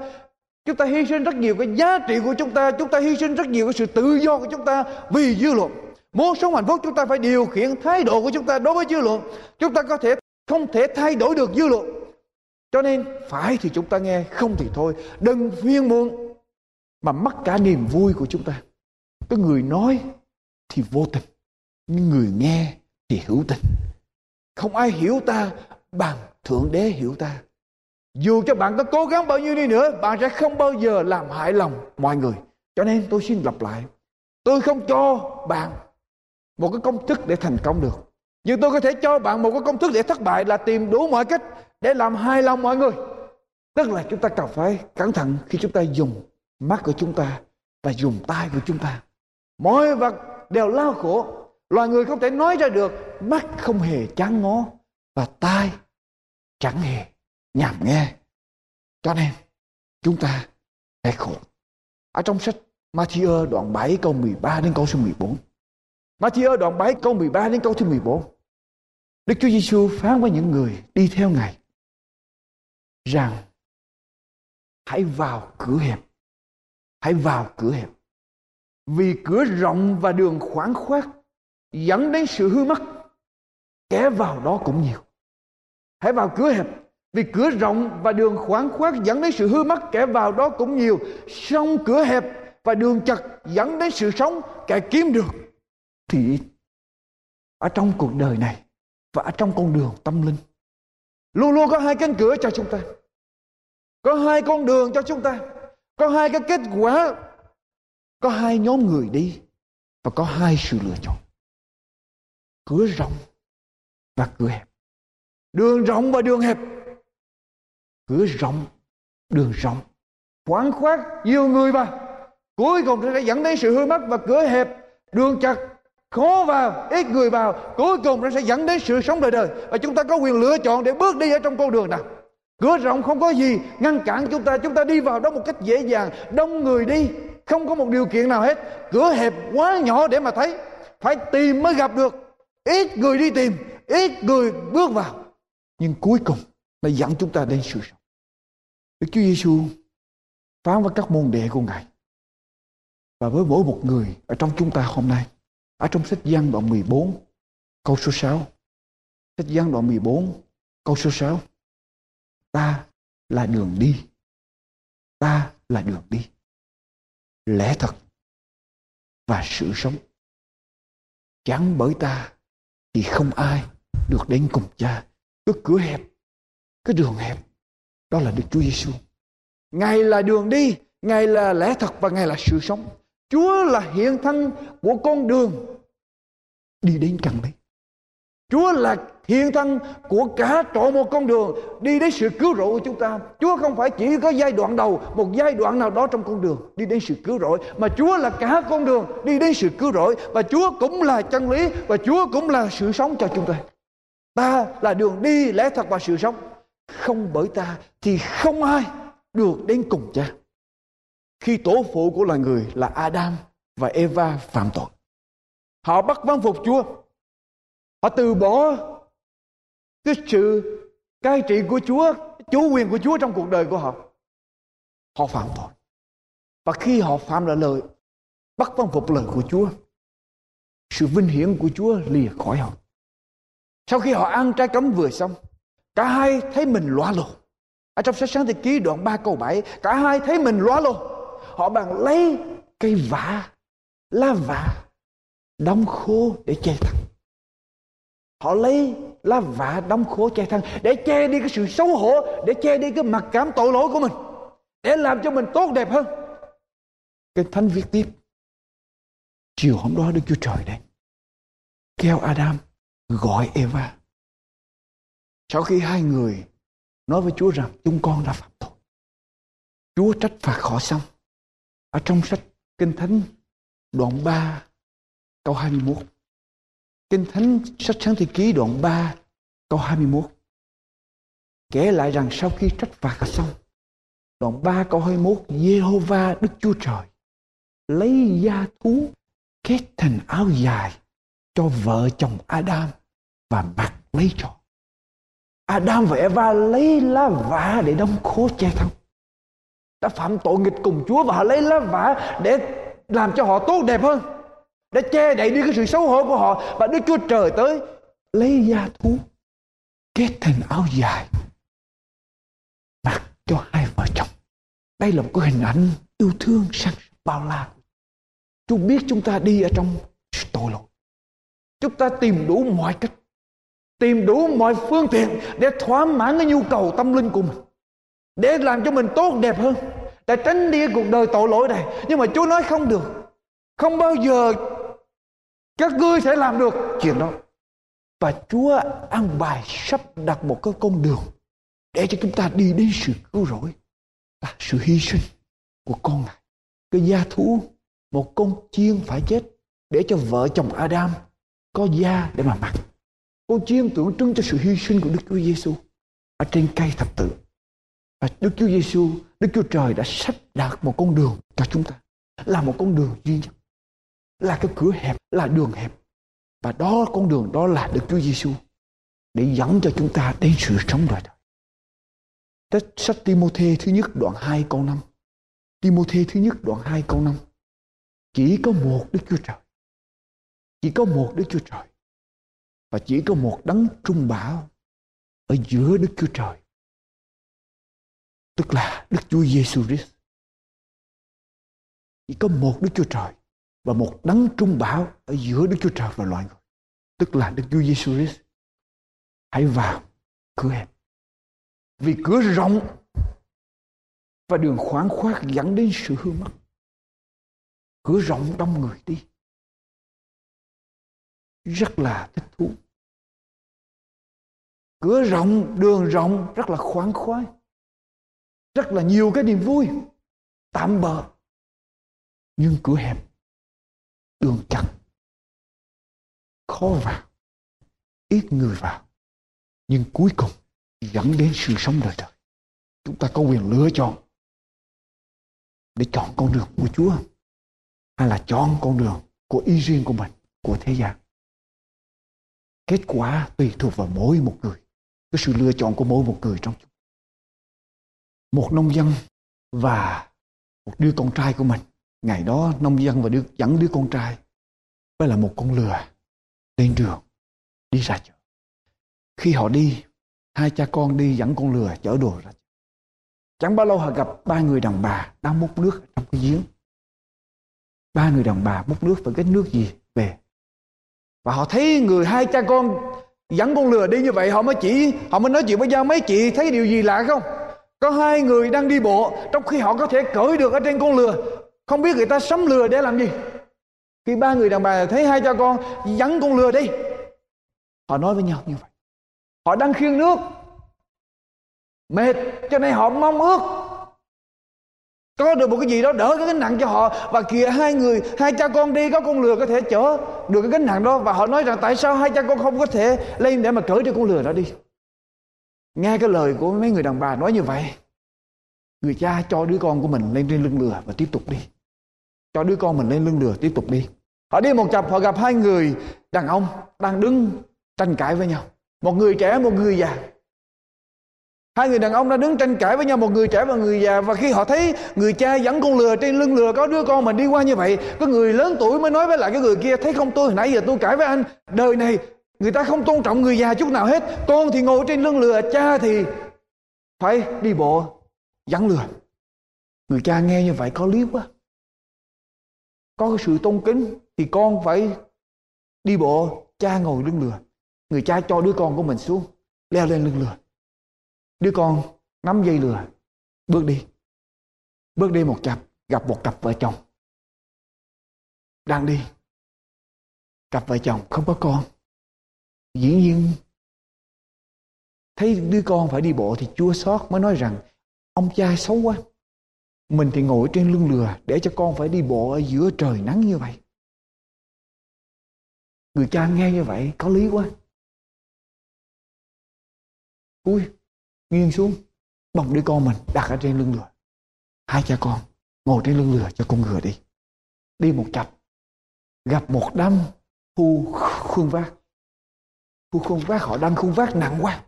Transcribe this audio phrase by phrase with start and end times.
[0.64, 2.70] Chúng ta hy sinh rất nhiều cái giá trị của chúng ta.
[2.70, 5.54] Chúng ta hy sinh rất nhiều cái sự tự do của chúng ta Vì dư
[5.54, 5.72] luận.
[6.12, 8.74] Muốn sống hạnh phúc chúng ta phải điều khiển thái độ của chúng ta đối
[8.74, 9.20] với dư luận.
[9.58, 10.14] Chúng ta có thể
[10.48, 12.05] không thể thay đổi được dư luận.
[12.76, 14.94] Cho nên phải thì chúng ta nghe, Không thì thôi.
[15.20, 16.34] Đừng phiên muộn
[17.02, 18.62] Mà mất cả niềm vui của chúng ta.
[19.28, 20.00] Cái người nói
[20.68, 21.22] thì vô tình,
[21.86, 22.74] Nhưng người nghe
[23.08, 23.58] thì hữu tình.
[24.56, 25.50] Không ai hiểu ta
[25.92, 27.42] bằng Thượng Đế hiểu ta.
[28.14, 31.02] Dù cho bạn có cố gắng bao nhiêu đi nữa, Bạn sẽ không bao giờ
[31.02, 32.34] làm hại lòng mọi người.
[32.74, 33.84] Cho nên tôi xin lặp lại.
[34.44, 35.72] Tôi không cho bạn
[36.58, 38.12] Một cái công thức để thành công được.
[38.44, 40.90] Nhưng tôi có thể cho bạn một cái công thức để thất bại Là tìm
[40.90, 41.42] đủ mọi cách
[41.80, 42.92] để làm hài lòng mọi người
[43.74, 46.22] Tức là chúng ta cần phải cẩn thận Khi chúng ta dùng
[46.58, 47.40] mắt của chúng ta
[47.82, 49.02] Và dùng tay của chúng ta
[49.58, 50.14] Mọi vật
[50.50, 51.26] đều lao khổ
[51.70, 54.64] Loài người không thể nói ra được Mắt không hề chán ngó
[55.14, 55.70] Và tai
[56.58, 57.06] chẳng hề
[57.54, 58.14] nhảm nghe.
[59.02, 59.32] Cho nên,
[60.02, 60.46] chúng ta
[61.02, 61.32] hãy khổ.
[62.12, 62.56] Ở trong sách
[62.92, 65.36] Matthew đoạn 7 câu 13 đến câu số 14.
[66.20, 68.22] Matthew đoạn 7 câu 13 đến câu thứ 14.
[69.26, 71.58] Đức Chúa Giêsu phán với những người đi theo Ngài
[73.07, 73.36] rằng
[74.86, 76.00] hãy vào cửa hẹp.
[77.00, 77.88] Hãy vào cửa hẹp.
[78.86, 81.04] Vì cửa rộng và đường khoáng khoát
[81.72, 82.78] dẫn đến sự hư mất.
[83.88, 85.04] Kẻ vào đó cũng nhiều.
[85.98, 86.66] Hãy vào cửa hẹp
[87.12, 90.48] vì cửa rộng và đường khoáng khoát dẫn đến sự hư mất, kẻ vào đó
[90.48, 90.98] cũng nhiều.
[91.28, 92.24] Song cửa hẹp
[92.64, 95.34] và đường chặt dẫn đến sự sống, kẻ kiếm được.
[96.09, 96.38] Thì
[97.59, 98.64] ở trong cuộc đời này
[99.12, 100.36] và ở trong con đường tâm linh
[101.37, 102.78] luôn luôn có hai cánh cửa cho chúng ta.
[104.03, 105.41] Có hai con đường cho chúng ta.
[105.97, 107.14] Có hai cái kết quả.
[108.20, 109.41] Có hai nhóm người đi.
[110.05, 111.16] Và có hai sự lựa chọn.
[112.64, 113.12] Cửa rộng
[114.16, 114.68] và cửa hẹp.
[115.53, 116.59] Đường rộng và đường hẹp
[118.07, 118.64] cửa rộng,
[119.28, 119.80] đường rộng
[120.47, 122.01] khoáng khoát nhiều người mà
[122.57, 124.68] cuối cùng sẽ dẫn đến sự hư mất và cửa hẹp
[125.12, 125.57] đường chặt
[126.11, 129.48] khó vào, ít người vào, cuối cùng nó sẽ dẫn đến sự sống đời đời.
[129.70, 132.04] Và chúng ta có quyền lựa chọn để bước đi ở trong con đường nào.
[132.59, 134.59] Cửa rộng không có gì ngăn cản chúng ta.
[134.59, 137.09] Chúng ta đi vào đó một cách dễ dàng, đông người đi,
[137.46, 138.59] không có một điều kiện nào hết.
[138.92, 140.59] Cửa hẹp quá nhỏ để mà thấy.
[141.00, 142.14] Phải tìm mới gặp được.
[142.64, 143.52] Ít người đi tìm,
[143.86, 145.24] ít người bước vào.
[145.78, 146.38] Nhưng cuối cùng
[146.82, 147.98] nó dẫn chúng ta đến sự sống.
[149.00, 149.61] Đức Chúa Giêsu
[150.64, 151.86] phán với các môn đệ của Ngài.
[153.20, 155.26] Và với mỗi một người ở trong chúng ta hôm nay
[155.76, 157.24] ở trong sách Giăng đoạn 14
[157.82, 158.46] câu số 6
[159.36, 160.42] sách Giăng đoạn 14
[160.84, 161.40] câu số 6
[162.52, 162.86] ta
[163.28, 164.04] là đường đi.
[165.18, 166.30] Ta là đường đi.
[167.46, 167.94] Lẽ thật
[169.26, 169.96] và sự sống.
[171.44, 172.32] Chẳng bởi ta
[172.92, 173.64] thì không ai
[174.10, 175.06] được đến cùng cha.
[175.46, 176.00] Cái cửa hẹp
[176.84, 177.38] cái đường hẹp.
[178.10, 178.92] Đó là Đức Chúa Giêsu.
[179.70, 182.88] Ngài là đường đi, Ngài là lẽ thật và Ngài là sự sống.
[183.28, 184.50] Chúa là hiện thân
[184.82, 185.52] của con đường
[186.82, 187.52] đi đến cần bấy.
[188.48, 188.96] Chúa là
[189.28, 192.98] hiện thân của cả trọn một con đường đi đến sự cứu rỗi của chúng
[192.98, 193.18] ta.
[193.40, 196.40] Chúa không phải chỉ có giai đoạn đầu, một giai đoạn nào đó trong con
[196.40, 199.68] đường đi đến sự cứu rỗi, mà Chúa là cả con đường đi đến sự
[199.78, 203.28] cứu rỗi và Chúa cũng là chân lý và Chúa cũng là sự sống cho
[203.34, 203.54] chúng ta.
[204.34, 206.34] Ta là đường đi lẽ thật và sự sống
[206.92, 208.84] không bởi ta thì không ai
[209.32, 210.30] được đến cùng cha
[211.41, 213.37] khi tổ phụ của loài người là Adam
[213.76, 214.87] và Eva phạm tội
[215.87, 216.82] họ bắt văn phục Chúa
[218.03, 218.76] họ từ bỏ
[220.05, 220.62] cái sự
[221.22, 222.14] cai trị của Chúa
[222.51, 223.95] chủ quyền của Chúa trong cuộc đời của họ
[225.18, 225.68] họ phạm tội
[226.64, 227.80] và khi họ phạm lại lời
[228.57, 229.68] bắt văn phục lời của Chúa
[230.91, 232.72] sự vinh hiển của Chúa lìa khỏi họ.
[233.91, 235.34] Sau khi họ ăn trái cấm vừa xong,
[235.95, 237.26] cả hai thấy mình loa lồ.
[237.95, 240.80] Ở trong sách sáng thế ký đoạn 3 câu 7, cả hai thấy mình loa
[240.80, 241.15] lồ.
[241.57, 242.38] Họ bằng lấy
[242.78, 243.52] cây vả,
[244.11, 244.84] lá vả,
[245.59, 246.94] đóng khô để che thân.
[248.42, 252.44] Họ lấy lá vả đóng khô che thân để che đi cái sự xấu hổ,
[252.46, 254.12] để che đi cái mặc cảm tội lỗi của mình,
[254.82, 256.07] để làm cho mình tốt đẹp hơn.
[257.34, 258.07] Kinh Thánh viết tiếp,
[259.57, 260.82] chiều hôm đó Đức Chúa Trời đến,
[261.96, 262.59] kêu Adam
[263.09, 263.96] gọi Eva.
[265.52, 266.44] Sau khi hai người
[267.07, 268.70] nói với Chúa rằng chúng con đã phạm tội,
[269.96, 271.00] Chúa trách phạt họ xong.
[271.97, 272.40] Ở trong sách
[272.78, 273.20] Kinh Thánh
[273.92, 274.64] đoạn 3
[275.44, 275.97] câu 21.
[277.11, 279.14] Kinh Thánh sách Sáng Thế Ký đoạn 3
[279.68, 280.30] câu 21.
[281.72, 283.49] Kể lại rằng sau khi trách phạt xong,
[284.40, 287.07] đoạn 3 câu 21, Jehovah Đức Chúa Trời
[287.88, 289.11] lấy da thú
[289.62, 290.92] kết thành áo dài
[291.55, 292.88] cho vợ chồng Adam
[293.51, 294.57] và mặc lấy cho.
[295.66, 298.88] Adam và Eva lấy lá vả để đóng khố che thân.
[300.07, 302.59] Đã phạm tội nghịch cùng Chúa và họ lấy lá vả để
[303.09, 304.20] làm cho họ tốt đẹp hơn.
[304.92, 306.76] Để che đậy đi cái sự xấu hổ của họ.
[306.78, 307.80] Và Đức Chúa Trời tới
[308.32, 309.18] lấy da thú,
[310.14, 311.26] kết thành áo dài,
[313.04, 314.28] mặc cho hai vợ chồng.
[314.98, 315.88] Đây là một cái hình ảnh
[316.18, 316.94] yêu thương sang
[317.24, 317.68] bao la.
[318.66, 319.86] Chúa biết chúng ta đi ở trong
[320.52, 320.82] tội lỗi.
[321.80, 323.12] Chúng ta tìm đủ mọi cách,
[323.98, 327.65] tìm đủ mọi phương tiện để thỏa mãn cái nhu cầu tâm linh của mình
[328.37, 329.74] để làm cho mình tốt đẹp hơn.
[330.26, 331.84] Để tránh đi cuộc đời tội lỗi này.
[332.09, 333.03] Nhưng mà Chúa nói không được.
[333.76, 334.53] Không bao giờ
[335.78, 337.32] các ngươi sẽ làm được chuyện đó.
[338.20, 338.80] Và Chúa
[339.11, 341.22] ăn bài sắp đặt một cái con đường
[341.93, 343.72] để cho chúng ta đi đến sự cứu rỗi
[344.41, 345.20] là sự hy sinh
[345.84, 346.37] của con ngài.
[346.91, 347.62] Cái gia thú,
[348.12, 349.43] một con chiên phải chết
[349.91, 351.11] để cho vợ chồng Adam
[351.72, 352.72] có da để mà mặc.
[353.47, 355.74] Con chiên tượng trưng cho sự hy sinh của Đức Chúa Giêsu
[356.37, 357.30] ở trên cây thập tự.
[358.20, 359.10] Và Đức Chúa Giêsu,
[359.40, 362.00] Đức Chúa Trời đã sắp đặt một con đường cho chúng ta.
[362.44, 363.54] Là một con đường duy nhất.
[364.38, 365.92] Là cái cửa hẹp, là đường hẹp.
[366.62, 368.52] Và đó con đường đó là Đức Chúa Giêsu
[369.34, 371.36] để dẫn cho chúng ta đến sự sống đời đời.
[372.72, 374.98] Sách, sách Timôthê thứ nhất đoạn 2 câu 5.
[375.80, 377.34] Timôthê thứ nhất đoạn 2 câu 5.
[378.32, 379.56] Chỉ có một Đức Chúa Trời.
[380.82, 381.86] Chỉ có một Đức Chúa Trời
[382.90, 384.70] và chỉ có một đấng trung bảo
[385.46, 386.58] ở giữa Đức Chúa Trời
[388.57, 390.14] tức là Đức Chúa Giêsu Christ.
[392.28, 393.34] Chỉ có một Đức Chúa Trời
[393.84, 396.61] và một đấng trung bảo ở giữa Đức Chúa Trời và loài người.
[397.18, 398.40] Tức là Đức Chúa Giêsu Christ.
[399.50, 400.02] Hãy vào,
[400.57, 400.90] cửa hẹp.
[401.98, 402.96] Vì cửa rộng
[404.48, 406.50] và đường khoáng khoát dẫn đến sự hư mất.
[408.02, 409.24] Cửa rộng đông người đi.
[411.64, 412.74] Rất là thích thú.
[415.00, 417.44] Cửa rộng, đường rộng rất là khoáng khoái
[418.76, 419.88] rất là nhiều cái niềm vui,
[420.72, 421.30] tạm bờ
[422.56, 423.24] nhưng cửa hẹp,
[424.40, 424.94] đường chặt,
[426.68, 427.28] khó vào,
[428.28, 429.08] ít người vào,
[429.88, 430.50] nhưng cuối cùng
[431.00, 432.32] dẫn đến sự sống đời đời.
[433.04, 434.22] Chúng ta có quyền lựa chọn
[435.94, 437.18] để chọn con đường của Chúa
[438.16, 441.16] hay là chọn con đường của ý riêng của mình, của thế gian.
[442.86, 444.80] Kết quả tùy thuộc vào mỗi một người,
[445.30, 446.90] cái sự lựa chọn của mỗi một người trong chúng
[448.53, 449.12] một nông dân
[449.72, 450.28] và
[450.86, 451.80] một đứa con trai của mình.
[452.22, 454.38] Ngày đó, nông dân và đứa, dẫn đứa con trai
[455.18, 456.05] với là một con lừa
[456.76, 457.20] lên đường
[457.90, 458.32] đi ra chợ.
[459.36, 460.05] Khi họ đi,
[460.55, 462.51] hai cha con đi dẫn con lừa chở đồ ra
[463.59, 466.62] chẳng bao lâu họ gặp ba người đàn bà đang múc nước trong cái giếng.
[468.14, 470.36] Ba người đàn bà múc nước và cái nước gì về.
[471.44, 472.99] Và họ thấy người hai cha con
[473.51, 476.05] dẫn con lừa đi như vậy, họ mới chỉ, họ mới nói chuyện với nhau,
[476.05, 477.42] mấy chị thấy điều gì lạ không?
[478.01, 480.99] Có hai người đang đi bộ, trong khi họ có thể cởi được ở trên
[480.99, 481.34] con lừa.
[481.86, 483.28] Không biết người ta sắm lừa để làm gì.
[484.26, 485.76] Khi ba người đàn bà thấy hai cha con
[486.07, 486.88] dẫn con lừa đi,
[488.09, 488.90] họ nói với nhau như vậy.
[489.66, 490.38] Họ đang khiêng nước.
[492.09, 492.36] Mệt,
[492.70, 493.61] cho nên họ mong ước
[495.38, 497.14] có được một cái gì đó đỡ cái gánh nặng cho họ.
[497.32, 500.16] Và kìa, hai người, hai cha con đi có con lừa có thể chở
[500.49, 501.18] được cái gánh nặng đó.
[501.18, 503.80] Và họ nói rằng tại sao hai cha con không có thể lên để mà
[503.80, 504.72] cởi cho con lừa đó đi?
[505.97, 507.92] Nghe cái lời của mấy người đàn bà nói như vậy
[509.03, 511.57] người cha cho đứa con của mình lên trên lưng lừa và tiếp tục đi.
[512.55, 514.09] Cho đứa con mình lên lưng lừa tiếp tục đi.
[514.53, 515.94] Họ đi một chập họ gặp hai người
[516.32, 516.66] đàn ông
[516.99, 517.51] đang đứng
[517.97, 518.62] tranh cãi với nhau.
[519.03, 520.18] Một người trẻ một người già.
[521.76, 524.01] Hai người đàn ông đã đứng tranh cãi với nhau một người trẻ và người
[524.01, 524.20] già.
[524.20, 527.24] Và khi họ thấy người cha dẫn con lừa trên lưng lừa có đứa con
[527.24, 529.76] mình đi qua như vậy, có người lớn tuổi mới nói với lại cái người
[529.76, 532.18] kia thấy không tôi nãy giờ tôi cãi với anh, đời này
[532.59, 535.38] người ta không tôn trọng người già chút nào hết, con thì ngồi trên lưng
[535.38, 536.24] lừa, cha thì
[537.18, 538.22] phải đi bộ
[538.66, 539.09] dẫn lừa.
[540.09, 541.48] Người cha nghe như vậy có lý quá.
[543.16, 545.16] Có cái sự tôn kính thì con phải
[546.04, 547.59] đi bộ, cha ngồi lưng lừa.
[548.11, 549.44] Người cha cho đứa con của mình xuống,
[549.90, 550.57] leo lên lưng lừa
[551.61, 552.02] Đứa con
[552.42, 553.07] nắm dây lừa,
[553.66, 554.07] bước đi.
[555.14, 556.94] Bước đi một chặp gặp một cặp vợ chồng.
[558.84, 559.20] Đang đi.
[560.70, 561.84] Cặp vợ chồng không có con.
[563.01, 563.53] Dĩ nhiên
[565.36, 567.78] thấy đứa con phải đi bộ thì chua xót mới nói rằng
[568.32, 569.16] ông cha xấu quá.
[570.09, 573.20] Mình thì ngồi trên lưng lừa để cho con phải đi bộ ở giữa trời
[573.20, 573.80] nắng như vậy.
[576.14, 577.70] Người cha nghe như vậy có lý quá.
[580.62, 580.82] Ui,
[581.51, 581.94] nghiêng xuống
[582.53, 584.11] bồng đứa con mình đặt ở trên lưng lừa
[584.86, 585.40] hai cha con
[585.84, 587.18] ngồi trên lưng lừa cho con ngựa đi
[587.99, 588.59] đi một chập
[589.44, 590.18] gặp một đám
[590.76, 591.94] thu khuôn vác
[593.12, 594.84] khu khuôn vác, họ đang khuôn vác, nặng quá.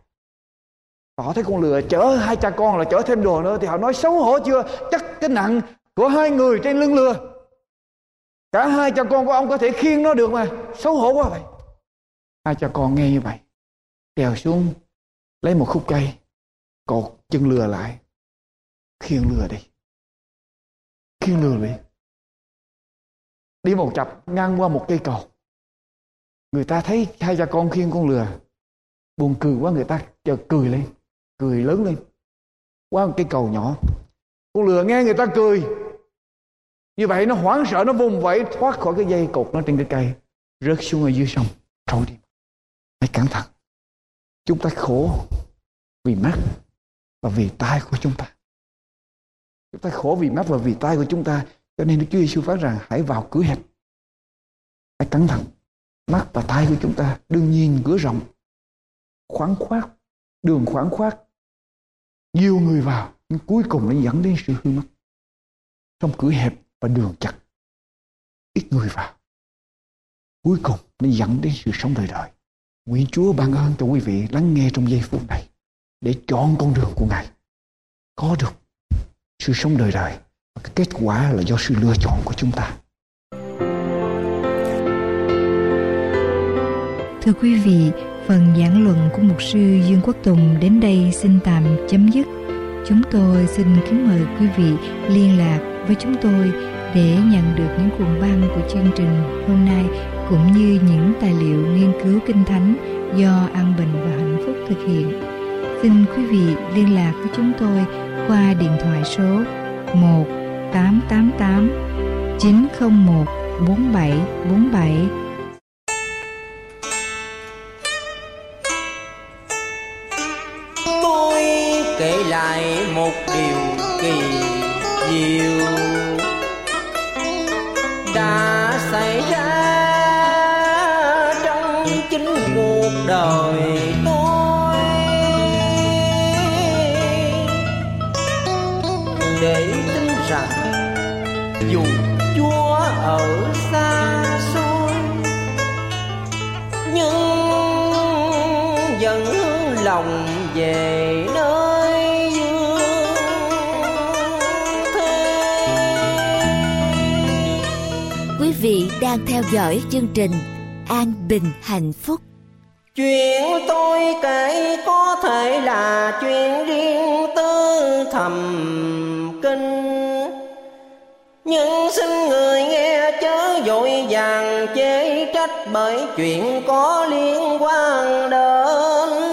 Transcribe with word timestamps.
Họ 1.17 1.33
thấy 1.33 1.43
con 1.43 1.61
lừa 1.61 1.81
chở 1.89 2.15
hai 2.15 2.35
cha 2.35 2.49
con 2.49 2.77
là 2.77 2.85
chở 2.91 3.01
thêm 3.05 3.23
đồ 3.23 3.41
nữa 3.41 3.57
thì 3.61 3.67
họ 3.67 3.77
nói 3.77 3.93
xấu 3.93 4.23
hổ 4.23 4.39
chưa? 4.45 4.63
Chắc 4.91 5.05
cái 5.21 5.29
nặng 5.29 5.61
của 5.95 6.07
hai 6.07 6.29
người 6.29 6.59
trên 6.63 6.79
lưng 6.79 6.93
lừa. 6.93 7.43
Cả 8.51 8.67
hai 8.67 8.91
cha 8.95 9.03
con 9.03 9.25
của 9.25 9.31
ông 9.31 9.49
có 9.49 9.57
thể 9.57 9.71
khiêng 9.71 10.03
nó 10.03 10.13
được 10.13 10.31
mà. 10.31 10.47
Xấu 10.77 10.97
hổ 10.97 11.13
quá 11.13 11.29
vậy. 11.29 11.41
Hai 12.45 12.55
cha 12.55 12.69
con 12.73 12.95
nghe 12.95 13.11
như 13.11 13.21
vậy 13.21 13.39
trèo 14.19 14.35
xuống, 14.35 14.73
lấy 15.41 15.55
một 15.55 15.65
khúc 15.69 15.83
cây, 15.87 16.13
cột 16.85 17.19
chân 17.29 17.49
lừa 17.49 17.67
lại. 17.67 17.99
Khiêng 18.99 19.29
lừa 19.29 19.47
đi. 19.47 19.57
Khiêng 21.19 21.41
lừa 21.41 21.67
đi. 21.67 21.73
Đi 23.63 23.75
một 23.75 23.91
chập, 23.95 24.27
ngang 24.27 24.61
qua 24.61 24.67
một 24.67 24.85
cây 24.87 24.99
cầu 25.03 25.28
người 26.51 26.63
ta 26.63 26.81
thấy 26.81 27.07
hai 27.19 27.37
cha 27.37 27.45
con 27.51 27.69
khiêng 27.69 27.91
con 27.91 28.09
lừa 28.09 28.39
buồn 29.17 29.35
cười 29.39 29.55
quá, 29.55 29.71
người 29.71 29.83
ta 29.83 30.05
chờ 30.23 30.37
cười 30.49 30.69
lên, 30.69 30.83
cười 31.37 31.63
lớn 31.63 31.83
lên 31.83 31.95
qua 32.89 33.07
một 33.07 33.13
cây 33.17 33.25
cầu 33.29 33.49
nhỏ, 33.49 33.77
con 34.53 34.65
lừa 34.65 34.83
nghe 34.83 35.03
người 35.03 35.13
ta 35.13 35.25
cười 35.35 35.63
như 36.97 37.07
vậy 37.07 37.25
nó 37.25 37.35
hoảng 37.35 37.63
sợ, 37.71 37.83
nó 37.83 37.93
vùng 37.93 38.21
vẫy, 38.21 38.45
thoát 38.51 38.79
khỏi 38.79 38.93
cái 38.97 39.05
dây 39.05 39.29
cột 39.33 39.49
nó 39.53 39.61
trên 39.61 39.77
cái 39.77 39.87
cây, 39.89 40.13
rớt 40.59 40.77
xuống 40.81 41.03
ở 41.03 41.09
dưới 41.09 41.27
sông, 41.27 41.45
trôi 41.85 42.05
đi 42.07 42.13
hãy 43.01 43.09
cẩn 43.13 43.25
thận 43.27 43.45
chúng 44.49 44.59
ta 44.59 44.69
khổ 44.69 45.27
vì 46.03 46.15
mắt 46.15 46.37
và 47.21 47.29
vì 47.29 47.49
tai 47.57 47.81
của 47.91 47.97
chúng 48.01 48.13
ta. 48.17 48.35
Chúng 49.71 49.81
ta 49.81 49.89
khổ 49.89 50.17
vì 50.21 50.29
mắt 50.29 50.45
và 50.47 50.57
vì 50.57 50.75
tai 50.79 50.95
của 50.95 51.05
chúng 51.09 51.23
ta. 51.23 51.45
Cho 51.77 51.83
nên 51.83 51.99
Đức 51.99 52.05
Chúa 52.11 52.19
Giêsu 52.19 52.41
phán 52.41 52.59
rằng, 52.59 52.77
hãy 52.81 53.01
vào 53.01 53.27
cửa 53.31 53.41
hẹp. 53.41 53.57
Hãy 54.99 55.07
cẩn 55.11 55.27
thận. 55.27 55.45
Mắt 56.11 56.27
và 56.33 56.41
tai 56.47 56.65
của 56.69 56.75
chúng 56.81 56.93
ta 56.95 57.19
đương 57.29 57.51
nhiên 57.51 57.81
cửa 57.85 57.97
rộng. 57.97 58.21
Khoáng 59.27 59.55
khoát. 59.55 59.83
Đường 60.43 60.65
khoáng 60.65 60.89
khoát. 60.89 61.19
Nhiều 62.33 62.59
người 62.59 62.81
vào. 62.81 63.13
Nhưng 63.29 63.39
cuối 63.45 63.63
cùng 63.69 63.89
nó 63.89 64.01
dẫn 64.01 64.21
đến 64.21 64.35
sự 64.45 64.53
hư 64.63 64.71
mất. 64.71 64.83
Trong 65.99 66.11
cửa 66.17 66.29
hẹp 66.29 66.53
và 66.81 66.87
đường 66.87 67.15
chặt. 67.19 67.39
Ít 68.53 68.67
người 68.71 68.89
vào. 68.89 69.15
Cuối 70.43 70.59
cùng 70.63 70.77
nó 70.99 71.09
dẫn 71.09 71.41
đến 71.41 71.53
sự 71.55 71.71
sống 71.73 71.93
đời 71.93 72.07
đời. 72.07 72.31
Nguyện 72.85 73.05
Chúa 73.11 73.33
ban 73.33 73.51
ơn 73.51 73.73
cho 73.79 73.85
quý 73.85 73.99
vị 73.99 74.27
lắng 74.31 74.53
nghe 74.53 74.69
trong 74.73 74.89
giây 74.89 75.01
phút 75.01 75.27
này, 75.27 75.49
để 76.01 76.21
chọn 76.27 76.55
con 76.59 76.73
đường 76.73 76.93
của 76.95 77.05
Ngài 77.05 77.29
có 78.15 78.35
được 78.39 78.53
sự 79.39 79.53
sống 79.55 79.77
đời 79.77 79.91
đời 79.91 80.19
cái 80.63 80.71
kết 80.75 80.87
quả 80.93 81.31
là 81.31 81.41
do 81.41 81.55
sự 81.59 81.75
lựa 81.75 81.93
chọn 82.01 82.21
của 82.25 82.33
chúng 82.33 82.51
ta 82.51 82.77
Thưa 87.23 87.33
quý 87.33 87.55
vị, 87.55 87.91
phần 88.27 88.41
giảng 88.57 88.83
luận 88.83 89.09
của 89.13 89.21
mục 89.21 89.41
sư 89.41 89.59
Dương 89.59 90.01
Quốc 90.03 90.15
Tùng 90.23 90.55
đến 90.61 90.79
đây 90.79 91.11
xin 91.13 91.39
tạm 91.43 91.63
chấm 91.89 92.07
dứt. 92.07 92.27
Chúng 92.87 93.01
tôi 93.11 93.47
xin 93.47 93.67
kính 93.89 94.07
mời 94.07 94.21
quý 94.39 94.47
vị 94.57 94.71
liên 95.07 95.37
lạc 95.37 95.59
với 95.87 95.95
chúng 95.99 96.15
tôi 96.21 96.51
để 96.95 97.17
nhận 97.31 97.55
được 97.55 97.69
những 97.77 97.89
cuộn 97.97 98.21
băng 98.21 98.41
của 98.55 98.69
chương 98.73 98.91
trình 98.95 99.43
hôm 99.47 99.65
nay 99.65 99.85
cũng 100.29 100.51
như 100.51 100.79
những 100.87 101.13
tài 101.21 101.33
liệu 101.33 101.67
nghiên 101.67 101.91
cứu 102.03 102.19
kinh 102.27 102.45
thánh 102.45 102.75
do 103.15 103.49
An 103.53 103.73
Bình 103.77 103.93
và 103.93 104.09
Hạnh 104.09 104.37
Phúc 104.45 104.55
thực 104.69 104.87
hiện. 104.87 105.21
Xin 105.81 105.91
quý 106.15 106.25
vị 106.25 106.55
liên 106.75 106.95
lạc 106.95 107.13
với 107.19 107.29
chúng 107.35 107.51
tôi 107.59 107.85
qua 108.27 108.53
điện 108.53 108.71
thoại 108.81 109.03
số 109.03 109.43
1 109.93 110.25
888 110.73 111.69
901 112.39 113.25
4747 113.67 115.28
lại 122.39 122.85
một 122.95 123.11
điều 123.33 123.87
kỳ 124.01 124.13
diệu. 125.09 125.67
Đã 128.15 128.79
xảy 128.91 129.21
ra 129.31 129.45
trong 131.45 131.85
chính 132.09 132.35
cuộc 132.55 132.91
đời 133.07 133.93
tôi. 134.05 134.75
Để 139.41 139.67
tin 139.93 140.07
rằng 140.29 140.49
dù 141.71 141.83
Chúa 142.37 142.75
ở 143.03 143.51
xa 143.71 144.23
xôi, 144.53 144.91
nhưng 146.93 147.91
vẫn 149.01 149.23
lòng 149.83 150.25
về 150.55 151.25
nơi 151.33 151.58
đang 159.09 159.25
theo 159.25 159.43
dõi 159.51 159.81
chương 159.91 160.07
trình 160.13 160.31
An 160.89 161.13
Bình 161.27 161.51
Hạnh 161.61 161.93
Phúc. 161.93 162.21
Chuyện 162.95 163.43
tôi 163.67 164.15
kể 164.21 164.77
có 164.85 165.15
thể 165.23 165.61
là 165.61 166.17
chuyện 166.21 166.65
riêng 166.67 167.25
tư 167.35 168.03
thầm 168.11 168.33
kinh. 169.43 169.71
Nhưng 171.45 171.91
xin 171.91 172.09
người 172.29 172.63
nghe 172.63 173.11
chớ 173.21 173.61
vội 173.65 174.05
vàng 174.09 174.67
chế 174.75 175.25
trách 175.33 175.51
bởi 175.73 176.01
chuyện 176.17 176.61
có 176.67 177.05
liên 177.09 177.57
quan 177.59 178.29
đến 178.29 179.28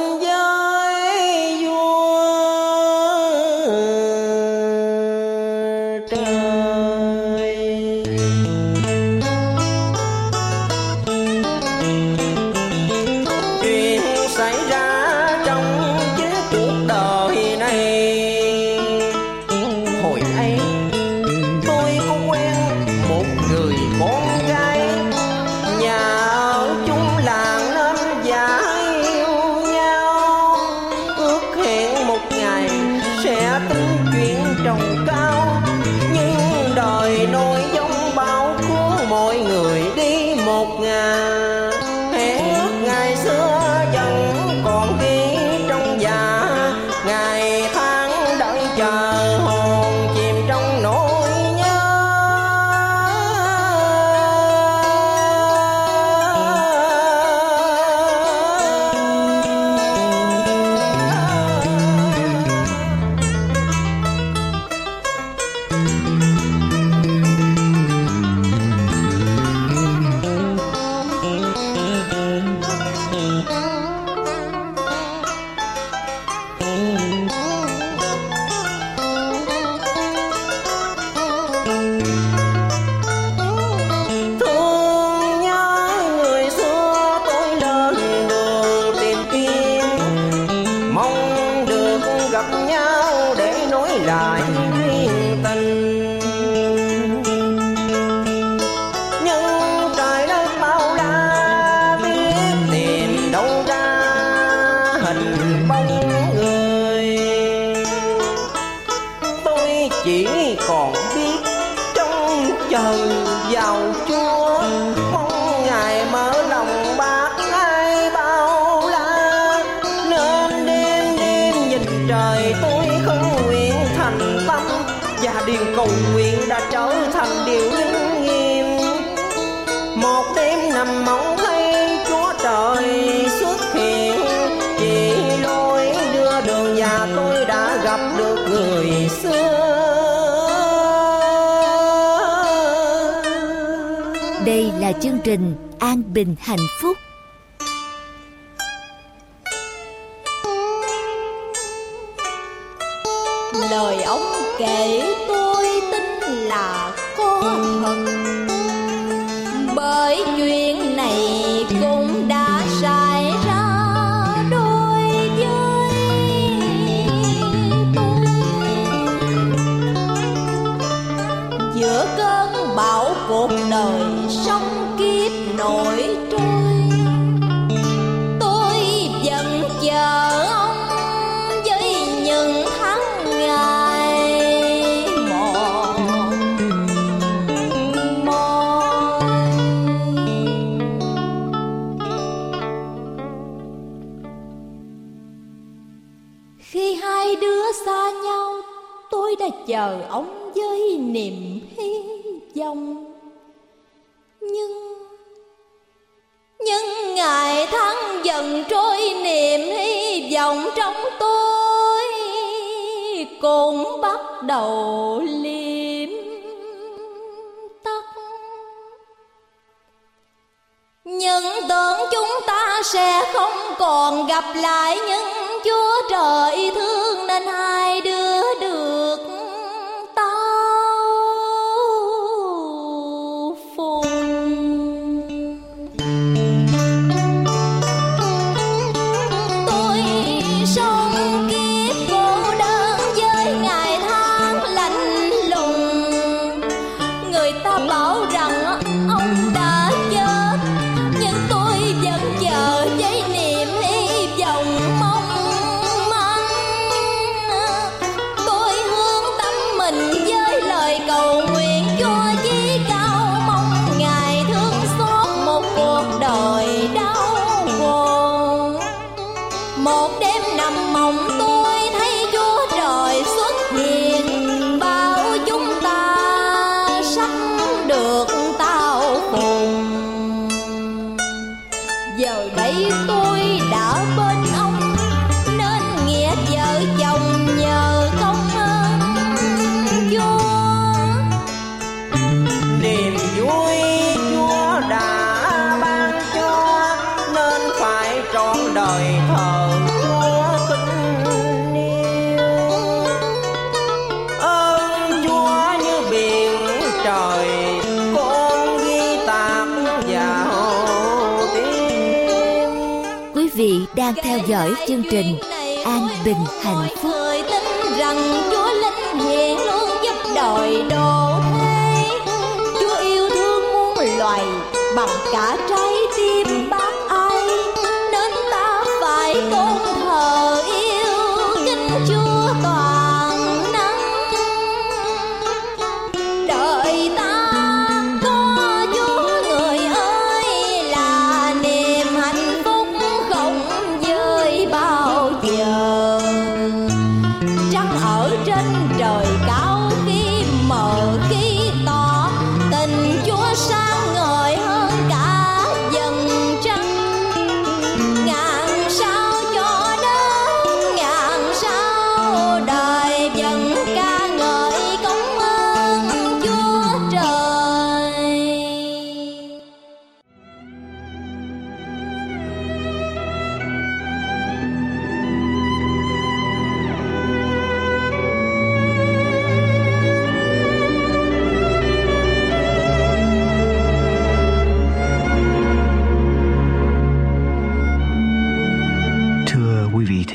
dõi 314.46 314.74
chương 314.88 315.02
trình 315.10 315.36
an 315.84 316.08
bình 316.24 316.44
hạnh 316.62 316.88
phúc. 317.02 317.12
Tin 317.50 317.98
rằng 317.98 318.16
chúa 318.50 318.74
linh 318.74 319.26
hiện 319.26 319.58
luôn 319.58 319.88
giúp 320.04 320.32
đời 320.34 320.82
đồ 320.90 321.15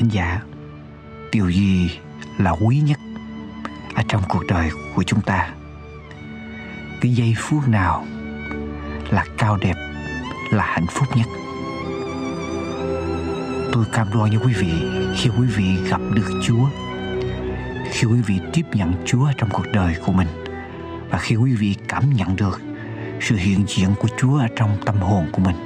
thính 0.02 0.10
giả. 0.10 0.40
Điều 1.32 1.50
gì 1.50 1.90
là 2.38 2.50
quý 2.50 2.82
nhất 2.86 2.98
ở 3.94 4.02
trong 4.08 4.22
cuộc 4.28 4.42
đời 4.48 4.70
của 4.94 5.02
chúng 5.02 5.20
ta? 5.20 5.48
Cái 7.00 7.12
giây 7.12 7.34
phút 7.38 7.68
nào 7.68 8.06
là 9.10 9.24
cao 9.38 9.56
đẹp, 9.56 9.74
là 10.50 10.64
hạnh 10.64 10.86
phúc 10.90 11.08
nhất? 11.16 11.26
Tôi 13.72 13.84
cam 13.92 14.06
đoan 14.12 14.30
với 14.30 14.38
quý 14.44 14.52
vị, 14.52 14.72
khi 15.16 15.30
quý 15.38 15.46
vị 15.56 15.76
gặp 15.90 16.00
được 16.14 16.40
chúa, 16.42 16.66
khi 17.90 18.06
quý 18.06 18.20
vị 18.26 18.40
tiếp 18.52 18.66
nhận 18.72 18.94
chúa 19.06 19.26
trong 19.38 19.48
cuộc 19.52 19.66
đời 19.72 19.96
của 20.06 20.12
mình, 20.12 20.28
và 21.10 21.18
khi 21.18 21.36
quý 21.36 21.54
vị 21.54 21.76
cảm 21.88 22.10
nhận 22.14 22.36
được 22.36 22.60
sự 23.20 23.36
hiện 23.36 23.64
diện 23.68 23.88
của 24.00 24.08
chúa 24.18 24.38
ở 24.38 24.48
trong 24.56 24.76
tâm 24.84 24.96
hồn 24.96 25.26
của 25.32 25.42
mình, 25.42 25.56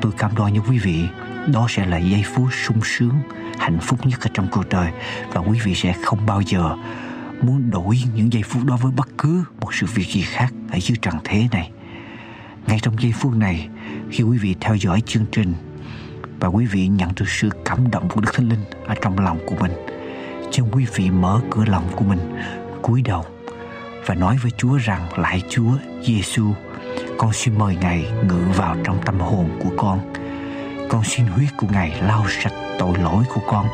tôi 0.00 0.12
cam 0.18 0.34
đoan 0.34 0.52
với 0.52 0.62
quý 0.68 0.78
vị 0.78 1.08
đó 1.52 1.66
sẽ 1.68 1.86
là 1.86 1.98
giây 1.98 2.22
phút 2.34 2.48
sung 2.52 2.80
sướng 2.84 3.14
hạnh 3.58 3.78
phúc 3.82 4.06
nhất 4.06 4.20
ở 4.20 4.30
trong 4.34 4.48
cuộc 4.52 4.68
đời. 4.68 4.92
Và 5.32 5.40
quý 5.40 5.58
vị 5.64 5.74
sẽ 5.74 5.94
không 6.04 6.26
bao 6.26 6.40
giờ 6.40 6.76
muốn 7.42 7.70
đổi 7.70 7.98
những 8.14 8.32
giây 8.32 8.42
phút 8.42 8.64
đó 8.64 8.76
với 8.82 8.92
bất 8.96 9.08
cứ 9.18 9.44
một 9.60 9.74
sự 9.74 9.86
việc 9.94 10.06
gì 10.06 10.22
khác 10.22 10.52
ở 10.72 10.78
dưới 10.80 10.96
trần 11.02 11.14
thế 11.24 11.48
này. 11.52 11.70
Ngay 12.66 12.78
trong 12.82 12.96
giây 13.00 13.12
phút 13.12 13.32
này 13.36 13.68
khi 14.10 14.22
quý 14.24 14.38
vị 14.38 14.54
theo 14.60 14.74
dõi 14.74 15.02
chương 15.06 15.24
trình 15.32 15.54
và 16.40 16.48
quý 16.48 16.66
vị 16.66 16.88
nhận 16.88 17.10
được 17.16 17.28
sự 17.28 17.48
cảm 17.64 17.90
động 17.90 18.08
của 18.08 18.20
đức 18.20 18.30
thánh 18.34 18.48
linh 18.48 18.64
ở 18.86 18.94
trong 19.02 19.18
lòng 19.18 19.38
của 19.46 19.56
mình 19.60 19.72
xin 20.54 20.64
quý 20.72 20.86
vị 20.94 21.10
mở 21.10 21.40
cửa 21.50 21.64
lòng 21.66 21.84
của 21.96 22.04
mình 22.04 22.18
cúi 22.82 23.02
đầu 23.02 23.24
và 24.06 24.14
nói 24.14 24.36
với 24.42 24.50
Chúa 24.58 24.76
rằng 24.76 25.18
lại 25.18 25.42
Chúa 25.48 25.72
Giêsu, 26.02 26.52
con 27.18 27.32
xin 27.32 27.58
mời 27.58 27.76
Ngài 27.80 28.06
ngự 28.28 28.40
vào 28.56 28.76
trong 28.84 28.98
tâm 29.04 29.20
hồn 29.20 29.50
của 29.62 29.70
con. 29.76 30.00
Con 30.88 31.04
xin 31.04 31.26
huyết 31.26 31.48
của 31.56 31.66
Ngài 31.70 32.00
lau 32.02 32.24
sạch 32.28 32.52
tội 32.78 32.98
lỗi 32.98 33.24
của 33.34 33.40
con. 33.46 33.66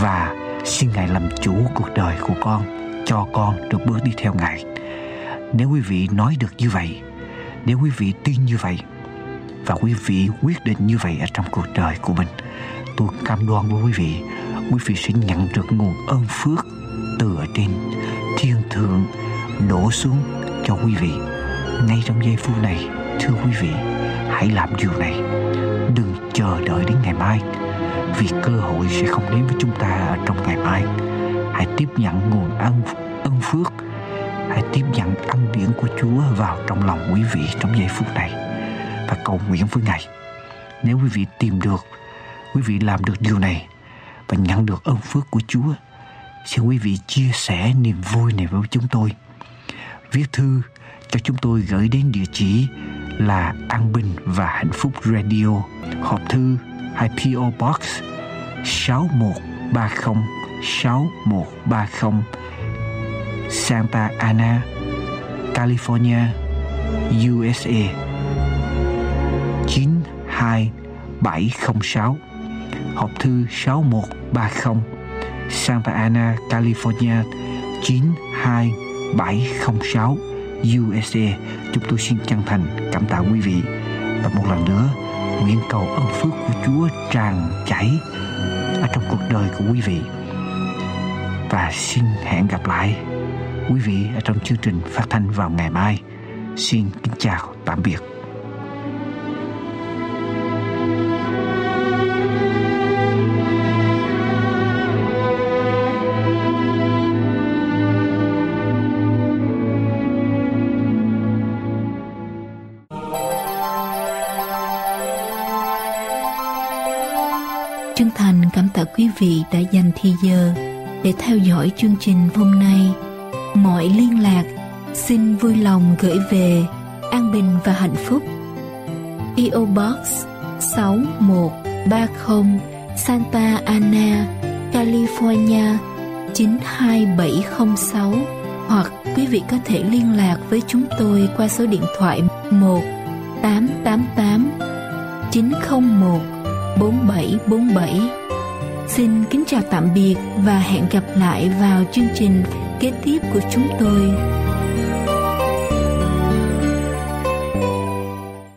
Và 0.00 0.34
xin 0.64 0.90
Ngài 0.94 1.08
làm 1.08 1.28
chủ 1.40 1.54
cuộc 1.74 1.88
đời 1.94 2.16
của 2.20 2.34
con, 2.40 2.62
cho 3.06 3.26
con 3.32 3.68
được 3.68 3.78
bước 3.86 3.98
đi 4.04 4.12
theo 4.16 4.34
Ngài. 4.34 4.64
Nếu 5.52 5.70
quý 5.70 5.80
vị 5.80 6.08
nói 6.12 6.36
được 6.40 6.52
như 6.58 6.70
vậy, 6.70 7.00
nếu 7.64 7.78
quý 7.82 7.90
vị 7.96 8.12
tin 8.24 8.44
như 8.44 8.56
vậy 8.60 8.78
và 9.66 9.74
quý 9.74 9.94
vị 10.06 10.28
quyết 10.42 10.64
định 10.64 10.78
như 10.86 10.98
vậy 11.02 11.16
ở 11.20 11.26
trong 11.34 11.46
cuộc 11.50 11.66
đời 11.74 11.96
của 12.02 12.12
mình, 12.12 12.28
tôi 12.96 13.08
cam 13.24 13.46
đoan 13.46 13.68
với 13.68 13.82
quý 13.82 13.92
vị, 13.92 14.22
quý 14.70 14.78
vị 14.86 14.94
sẽ 14.96 15.10
nhận 15.14 15.48
được 15.54 15.66
nguồn 15.70 15.94
ơn 16.08 16.24
phước 16.28 16.66
từ 17.18 17.36
ở 17.36 17.46
trên 17.54 17.68
thiên 18.38 18.56
thượng 18.70 19.04
đổ 19.68 19.90
xuống 19.90 20.18
cho 20.64 20.76
quý 20.84 20.94
vị. 21.00 21.10
Ngay 21.88 22.02
trong 22.04 22.24
giây 22.24 22.36
phút 22.36 22.56
này 22.62 22.88
thưa 23.20 23.34
quý 23.44 23.50
vị 23.60 23.70
hãy 24.30 24.50
làm 24.50 24.76
điều 24.76 24.92
này 24.98 25.41
đừng 25.94 26.30
chờ 26.32 26.60
đợi 26.66 26.84
đến 26.84 26.96
ngày 27.02 27.14
mai 27.14 27.40
vì 28.18 28.28
cơ 28.42 28.52
hội 28.52 28.86
sẽ 28.90 29.06
không 29.06 29.30
đến 29.30 29.46
với 29.46 29.56
chúng 29.58 29.76
ta 29.78 29.88
ở 29.88 30.16
trong 30.26 30.42
ngày 30.42 30.56
mai 30.56 30.84
hãy 31.52 31.66
tiếp 31.76 31.88
nhận 31.96 32.30
nguồn 32.30 32.58
ân 32.58 32.82
ân 33.22 33.40
phước 33.42 33.72
hãy 34.48 34.62
tiếp 34.72 34.84
nhận 34.92 35.14
ân 35.14 35.52
điển 35.52 35.72
của 35.76 35.88
Chúa 36.00 36.20
vào 36.36 36.58
trong 36.66 36.86
lòng 36.86 37.10
quý 37.14 37.22
vị 37.34 37.40
trong 37.60 37.78
giây 37.78 37.88
phút 37.88 38.14
này 38.14 38.30
và 39.08 39.16
cầu 39.24 39.40
nguyện 39.48 39.66
với 39.66 39.84
Ngài. 39.84 40.06
Nếu 40.82 40.98
quý 40.98 41.08
vị 41.12 41.26
tìm 41.38 41.60
được, 41.60 41.84
quý 42.54 42.62
vị 42.62 42.78
làm 42.78 43.04
được 43.04 43.20
điều 43.20 43.38
này 43.38 43.66
và 44.28 44.36
nhận 44.36 44.66
được 44.66 44.84
ơn 44.84 44.96
phước 44.96 45.30
của 45.30 45.40
Chúa, 45.48 45.74
xin 46.46 46.64
quý 46.64 46.78
vị 46.78 46.98
chia 47.06 47.30
sẻ 47.32 47.72
niềm 47.80 48.00
vui 48.12 48.32
này 48.32 48.46
với 48.46 48.62
chúng 48.70 48.88
tôi. 48.90 49.12
Viết 50.12 50.32
thư 50.32 50.62
cho 51.10 51.20
chúng 51.24 51.36
tôi 51.36 51.60
gửi 51.60 51.88
đến 51.88 52.12
địa 52.12 52.24
chỉ 52.32 52.66
là 53.18 53.54
An 53.68 53.92
Bình 53.92 54.16
và 54.24 54.46
Hạnh 54.46 54.72
Phúc 54.72 54.92
Radio, 55.04 55.62
hộp 56.02 56.20
thư 56.28 56.56
hay 56.94 57.08
PO 57.08 57.52
Box 57.58 57.80
6130 58.64 60.16
6130 60.62 62.22
Santa 63.50 64.10
Ana, 64.18 64.62
California, 65.54 66.26
USA 67.10 67.92
92706 69.66 72.16
hộp 72.94 73.10
thư 73.20 73.46
6130 73.50 74.82
Santa 75.50 75.92
Ana, 75.92 76.36
California 76.50 77.22
92706 77.82 80.31
USA. 80.62 81.38
Chúng 81.72 81.84
tôi 81.88 81.98
xin 81.98 82.18
chân 82.26 82.42
thành 82.46 82.90
cảm 82.92 83.06
tạ 83.06 83.18
quý 83.18 83.40
vị 83.40 83.62
và 84.22 84.30
một 84.34 84.42
lần 84.48 84.64
nữa 84.64 84.88
nguyện 85.42 85.58
cầu 85.70 85.88
ơn 85.88 86.06
phước 86.12 86.32
của 86.32 86.54
Chúa 86.66 86.88
tràn 87.10 87.50
chảy 87.66 87.90
ở 88.80 88.88
trong 88.94 89.04
cuộc 89.10 89.20
đời 89.30 89.48
của 89.58 89.64
quý 89.72 89.80
vị. 89.80 90.00
Và 91.50 91.70
xin 91.72 92.04
hẹn 92.24 92.46
gặp 92.46 92.66
lại 92.66 92.96
quý 93.70 93.80
vị 93.80 94.06
ở 94.14 94.20
trong 94.24 94.40
chương 94.40 94.58
trình 94.62 94.80
phát 94.86 95.04
thanh 95.10 95.30
vào 95.30 95.50
ngày 95.50 95.70
mai. 95.70 96.02
Xin 96.56 96.86
kính 97.02 97.14
chào, 97.18 97.54
tạm 97.64 97.82
biệt. 97.82 98.11
Vị 119.22 119.42
đã 119.52 119.58
dành 119.58 119.90
thì 120.00 120.14
giờ 120.22 120.52
để 121.02 121.12
theo 121.18 121.36
dõi 121.36 121.72
chương 121.76 121.94
trình 122.00 122.28
hôm 122.34 122.58
nay. 122.58 122.90
Mọi 123.54 123.84
liên 123.84 124.22
lạc 124.22 124.44
xin 124.94 125.36
vui 125.36 125.56
lòng 125.56 125.96
gửi 126.00 126.18
về 126.30 126.62
An 127.10 127.32
Bình 127.32 127.56
và 127.64 127.72
Hạnh 127.72 127.94
Phúc. 127.94 128.22
PO 129.36 129.64
Box 129.64 130.26
6130 130.60 132.60
Santa 132.96 133.60
Ana, 133.64 134.26
California 134.72 135.76
92706 136.34 138.14
hoặc 138.66 138.92
quý 139.16 139.26
vị 139.26 139.42
có 139.50 139.56
thể 139.64 139.82
liên 139.82 140.16
lạc 140.16 140.36
với 140.50 140.62
chúng 140.66 140.84
tôi 140.98 141.28
qua 141.36 141.48
số 141.48 141.66
điện 141.66 141.84
thoại 141.98 142.22
1 142.50 142.80
888 143.42 144.50
901 145.30 146.20
4747. 146.80 148.21
Xin 148.88 149.24
kính 149.30 149.44
chào 149.46 149.62
tạm 149.70 149.88
biệt 149.94 150.16
và 150.44 150.58
hẹn 150.58 150.84
gặp 150.90 151.04
lại 151.16 151.50
vào 151.60 151.84
chương 151.92 152.08
trình 152.14 152.42
kế 152.80 152.92
tiếp 153.04 153.18
của 153.34 153.40
chúng 153.52 153.68
tôi. 153.80 154.10